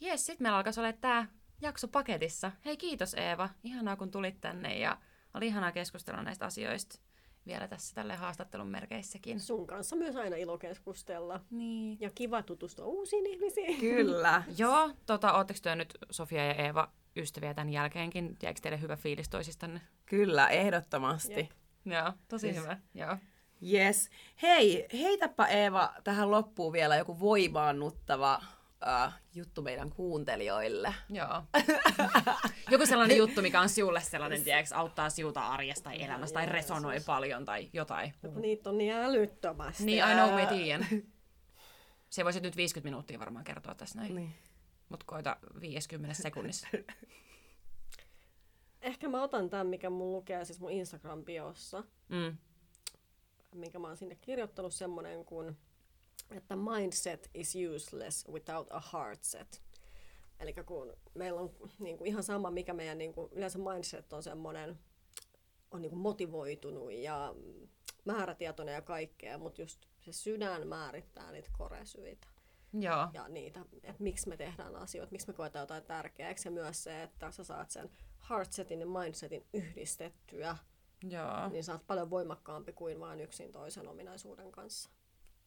Jes, 0.00 0.26
sit 0.26 0.40
meillä 0.40 0.56
alkaisi 0.56 0.80
olla 0.80 0.92
tää 0.92 1.26
jakso 1.60 1.88
paketissa. 1.88 2.52
Hei 2.64 2.76
kiitos 2.76 3.14
Eeva, 3.14 3.48
ihanaa 3.64 3.96
kun 3.96 4.10
tulit 4.10 4.40
tänne 4.40 4.78
ja 4.78 4.98
oli 5.34 5.46
ihanaa 5.46 5.72
keskustella 5.72 6.22
näistä 6.22 6.46
asioista 6.46 7.03
vielä 7.46 7.68
tässä 7.68 7.94
tälle 7.94 8.14
haastattelun 8.16 8.66
merkeissäkin. 8.66 9.40
Sun 9.40 9.66
kanssa 9.66 9.96
myös 9.96 10.16
aina 10.16 10.36
ilo 10.36 10.58
keskustella. 10.58 11.40
Niin. 11.50 11.96
Ja 12.00 12.10
kiva 12.14 12.42
tutustua 12.42 12.86
uusiin 12.86 13.26
ihmisiin. 13.26 13.80
Kyllä. 13.80 14.42
Joo, 14.58 14.90
tota, 15.06 15.32
ootteko 15.32 15.58
työ 15.62 15.74
nyt 15.74 15.98
Sofia 16.10 16.46
ja 16.46 16.54
Eeva 16.54 16.88
ystäviä 17.16 17.54
tämän 17.54 17.70
jälkeenkin? 17.72 18.36
Jäikö 18.42 18.60
teille 18.60 18.80
hyvä 18.80 18.96
fiilis 18.96 19.28
toisistanne? 19.28 19.80
Kyllä, 20.06 20.48
ehdottomasti. 20.48 21.32
Jep. 21.40 21.50
Joo, 21.84 22.12
tosi 22.28 22.46
Siis- 22.46 22.62
hyvä. 22.62 22.78
Joo. 22.94 23.16
Yes. 23.72 24.10
Hei, 24.42 24.86
heitäpä 24.92 25.46
Eeva 25.46 25.94
tähän 26.04 26.30
loppuun 26.30 26.72
vielä 26.72 26.96
joku 26.96 27.20
voimaannuttava 27.20 28.42
uh, 29.06 29.12
juttu 29.34 29.62
meidän 29.62 29.90
kuuntelijoille. 29.90 30.94
Joo. 31.10 31.42
Joku 32.70 32.86
sellainen 32.86 33.16
juttu, 33.16 33.42
mikä 33.42 33.60
on 33.60 33.68
siulle 33.68 34.00
sellainen, 34.00 34.44
tiedätkö, 34.44 34.74
auttaa 34.74 35.10
siuta 35.10 35.46
arjesta 35.48 35.84
tai 35.84 36.02
elämästä 36.02 36.34
tai 36.34 36.46
resonoi 36.46 36.96
paljon 37.06 37.44
tai 37.44 37.68
jotain. 37.72 38.14
Niitä 38.34 38.70
on 38.70 38.78
niin 38.78 38.92
älyttömästi. 38.92 39.84
Niin, 39.84 40.04
I 40.10 40.12
know, 40.12 40.34
me 40.34 40.46
tiedän. 40.46 40.86
Se 42.10 42.24
voisi 42.24 42.40
nyt 42.40 42.56
50 42.56 42.86
minuuttia 42.90 43.18
varmaan 43.18 43.44
kertoa 43.44 43.74
tässä 43.74 43.98
näin. 43.98 44.14
Niin. 44.14 44.34
Mutta 44.88 45.04
koita 45.08 45.36
50 45.60 46.14
sekunnissa. 46.22 46.68
Ehkä 48.82 49.08
mä 49.08 49.22
otan 49.22 49.50
tämän, 49.50 49.66
mikä 49.66 49.90
mun 49.90 50.12
lukee 50.12 50.44
siis 50.44 50.60
mun 50.60 50.70
Instagram-biossa, 50.70 51.84
Mm. 52.08 52.36
minkä 53.54 53.78
mä 53.78 53.86
oon 53.86 53.96
sinne 53.96 54.14
kirjoittanut 54.14 54.74
semmonen 54.74 55.24
kuin, 55.24 55.56
että 56.30 56.56
mindset 56.56 57.30
is 57.34 57.54
useless 57.74 58.28
without 58.28 58.66
a 58.70 58.82
heart 58.92 59.22
set. 59.22 59.62
Eli 60.40 60.54
kun 60.66 60.96
meillä 61.14 61.40
on 61.40 61.50
niin 61.78 61.98
kuin 61.98 62.08
ihan 62.08 62.22
sama, 62.22 62.50
mikä 62.50 62.74
meidän 62.74 62.98
niin 62.98 63.14
kuin, 63.14 63.32
yleensä 63.32 63.58
mindset 63.58 64.12
on 64.12 64.22
semmoinen, 64.22 64.78
on 65.70 65.82
niin 65.82 65.90
kuin 65.90 66.00
motivoitunut 66.00 66.92
ja 66.92 67.34
määrätietoinen 68.04 68.74
ja 68.74 68.82
kaikkea, 68.82 69.38
mutta 69.38 69.62
just 69.62 69.86
se 70.00 70.12
sydän 70.12 70.68
määrittää 70.68 71.32
niitä 71.32 71.50
koresyitä 71.58 72.26
Joo. 72.72 73.08
ja 73.12 73.28
niitä, 73.28 73.64
että 73.82 74.02
miksi 74.02 74.28
me 74.28 74.36
tehdään 74.36 74.76
asioita, 74.76 75.12
miksi 75.12 75.26
me 75.26 75.32
koetaan 75.32 75.62
jotain 75.62 75.84
tärkeäksi 75.84 76.48
ja 76.48 76.52
myös 76.52 76.84
se, 76.84 77.02
että 77.02 77.30
sä 77.30 77.44
saat 77.44 77.70
sen 77.70 77.90
heartsetin 78.30 78.80
ja 78.80 78.86
mindsetin 78.86 79.46
yhdistettyä, 79.52 80.56
Joo. 81.02 81.48
niin 81.48 81.64
sä 81.64 81.72
oot 81.72 81.86
paljon 81.86 82.10
voimakkaampi 82.10 82.72
kuin 82.72 83.00
vain 83.00 83.20
yksin 83.20 83.52
toisen 83.52 83.88
ominaisuuden 83.88 84.52
kanssa. 84.52 84.90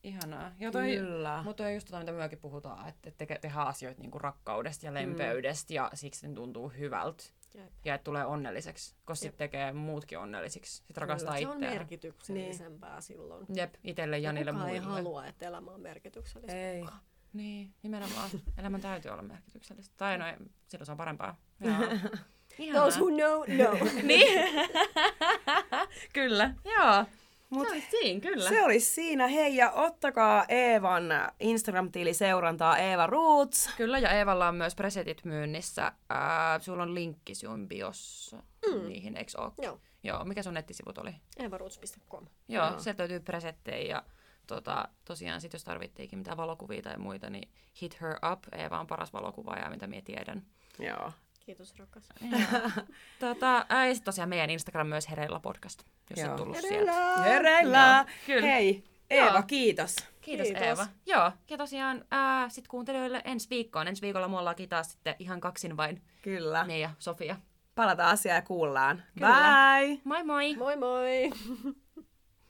Ihanaa. 0.03 0.51
Joo, 0.59 0.71
toi, 0.71 0.95
Kyllä. 0.95 1.41
mutta 1.43 1.63
toi 1.63 1.67
on 1.67 1.73
just 1.73 1.87
tota, 1.87 1.99
mitä 1.99 2.11
myökin 2.11 2.39
puhutaan, 2.39 2.89
että 2.89 3.11
te- 3.11 3.39
tehdään 3.41 3.67
asioita 3.67 4.01
niinku 4.01 4.19
rakkaudesta 4.19 4.85
ja 4.85 4.93
lempeydestä 4.93 5.73
ja 5.73 5.91
siksi 5.93 6.27
ne 6.27 6.33
tuntuu 6.35 6.69
hyvältä. 6.69 7.23
Jep. 7.55 7.71
Ja 7.85 7.95
että 7.95 8.03
tulee 8.03 8.25
onnelliseksi, 8.25 8.95
koska 9.05 9.15
sitten 9.23 9.37
tekee 9.37 9.73
muutkin 9.73 10.17
onnellisiksi. 10.19 10.75
Sitten 10.75 10.97
rakastaa 11.01 11.37
Se 11.37 11.47
on 11.47 11.53
itseään. 11.53 11.73
merkityksellisempää 11.75 13.01
silloin. 13.01 13.45
Jep, 13.55 13.73
itelle, 13.83 14.17
Janille, 14.17 14.51
Kukaan 14.51 14.69
ei 14.69 14.79
muille. 14.79 14.93
halua, 14.95 15.25
että 15.25 15.47
elämä 15.47 15.71
on 15.71 15.81
merkityksellistä. 15.81 16.57
Ei. 16.71 16.85
Niin, 17.33 17.73
nimenomaan. 17.83 18.29
Elämän 18.57 18.81
täytyy 18.81 19.11
olla 19.11 19.21
merkityksellistä. 19.21 19.93
Tai 19.97 20.17
no, 20.17 20.25
silloin 20.67 20.85
se 20.85 20.91
on 20.91 20.97
parempaa. 20.97 21.35
Those 22.73 22.99
who 22.99 23.09
know, 23.09 23.45
know. 23.45 23.89
Niin. 24.03 24.39
kyllä, 26.13 26.53
joo. 26.65 27.05
Mut 27.49 27.67
se 27.67 27.73
olisi 27.73 27.87
siinä, 27.89 28.19
kyllä. 28.19 28.49
Se 28.49 28.63
olisi 28.63 28.93
siinä. 28.93 29.27
Hei, 29.27 29.55
ja 29.55 29.71
ottakaa 29.71 30.45
Eevan 30.49 31.03
Instagram-tili 31.39 32.13
seurantaa 32.13 32.77
Eeva 32.77 33.07
Roots. 33.07 33.69
Kyllä, 33.77 33.99
ja 33.99 34.09
Eevalla 34.09 34.47
on 34.47 34.55
myös 34.55 34.75
presetit 34.75 35.25
myynnissä. 35.25 35.91
Ää, 36.09 36.59
sulla 36.59 36.83
on 36.83 36.95
linkki 36.95 37.35
sun 37.35 37.67
biossa 37.67 38.37
mm. 38.37 38.87
niihin, 38.87 39.17
eikö 39.17 39.41
ole? 39.41 39.51
Joo, 39.61 39.79
Joo, 40.03 40.25
mikä 40.25 40.43
sun 40.43 40.53
nettisivut 40.53 40.97
oli? 40.97 41.15
evaruuts.com. 41.37 42.25
Joo, 42.47 42.69
Joo. 42.69 42.79
sieltä 42.79 43.01
löytyy 43.01 43.19
presettejä 43.19 43.95
ja 43.95 44.03
tota, 44.47 44.87
tosiaan 45.05 45.41
sit 45.41 45.53
jos 45.53 45.63
tarvittiinkin 45.63 46.19
mitään 46.19 46.37
valokuvia 46.37 46.81
tai 46.81 46.97
muita, 46.97 47.29
niin 47.29 47.49
hit 47.81 48.01
her 48.01 48.15
up. 48.31 48.43
Eeva 48.51 48.79
on 48.79 48.87
paras 48.87 49.13
valokuvaaja, 49.13 49.69
mitä 49.69 49.87
minä 49.87 50.01
tiedän. 50.01 50.45
Joo. 50.79 51.11
Kiitos 51.47 51.73
rakas. 51.79 52.09
tota, 53.19 53.65
ää, 53.69 53.87
ja 53.87 53.95
sit 53.95 54.03
tosiaan 54.03 54.29
meidän 54.29 54.49
Instagram 54.49 54.87
myös 54.87 55.09
Hereillä 55.09 55.39
podcast, 55.39 55.83
jos 56.09 56.19
Joo. 56.19 56.31
on 56.31 56.37
tullut 56.37 56.57
sieltä. 56.57 56.91
Hereillä! 56.91 57.23
Hereillä! 57.23 58.05
Kyllä. 58.25 58.47
Hei, 58.47 58.83
Eeva, 59.09 59.37
Joo. 59.37 59.43
kiitos. 59.47 59.95
Kiitos, 60.21 60.47
Kiitos. 60.47 60.63
Eeva. 60.63 60.87
Joo, 61.05 61.31
ja 61.49 61.57
tosiaan 61.57 62.05
ää, 62.11 62.49
sit 62.49 62.67
kuuntelijoille 62.67 63.21
ensi 63.25 63.49
viikkoon. 63.49 63.87
Ensi 63.87 64.01
viikolla 64.01 64.27
me 64.27 64.37
ollaankin 64.37 64.69
taas 64.69 64.91
sitten 64.91 65.15
ihan 65.19 65.39
kaksin 65.41 65.77
vain 65.77 66.01
Kyllä. 66.21 66.63
me 66.65 66.79
ja 66.79 66.89
Sofia. 66.99 67.35
Palataan 67.75 68.09
asiaan 68.09 68.35
ja 68.35 68.41
kuullaan. 68.41 69.03
Kyllä. 69.13 69.27
Bye! 69.27 70.01
Moi 70.03 70.23
moi! 70.23 70.55
Moi 70.55 70.75
moi! 70.75 71.31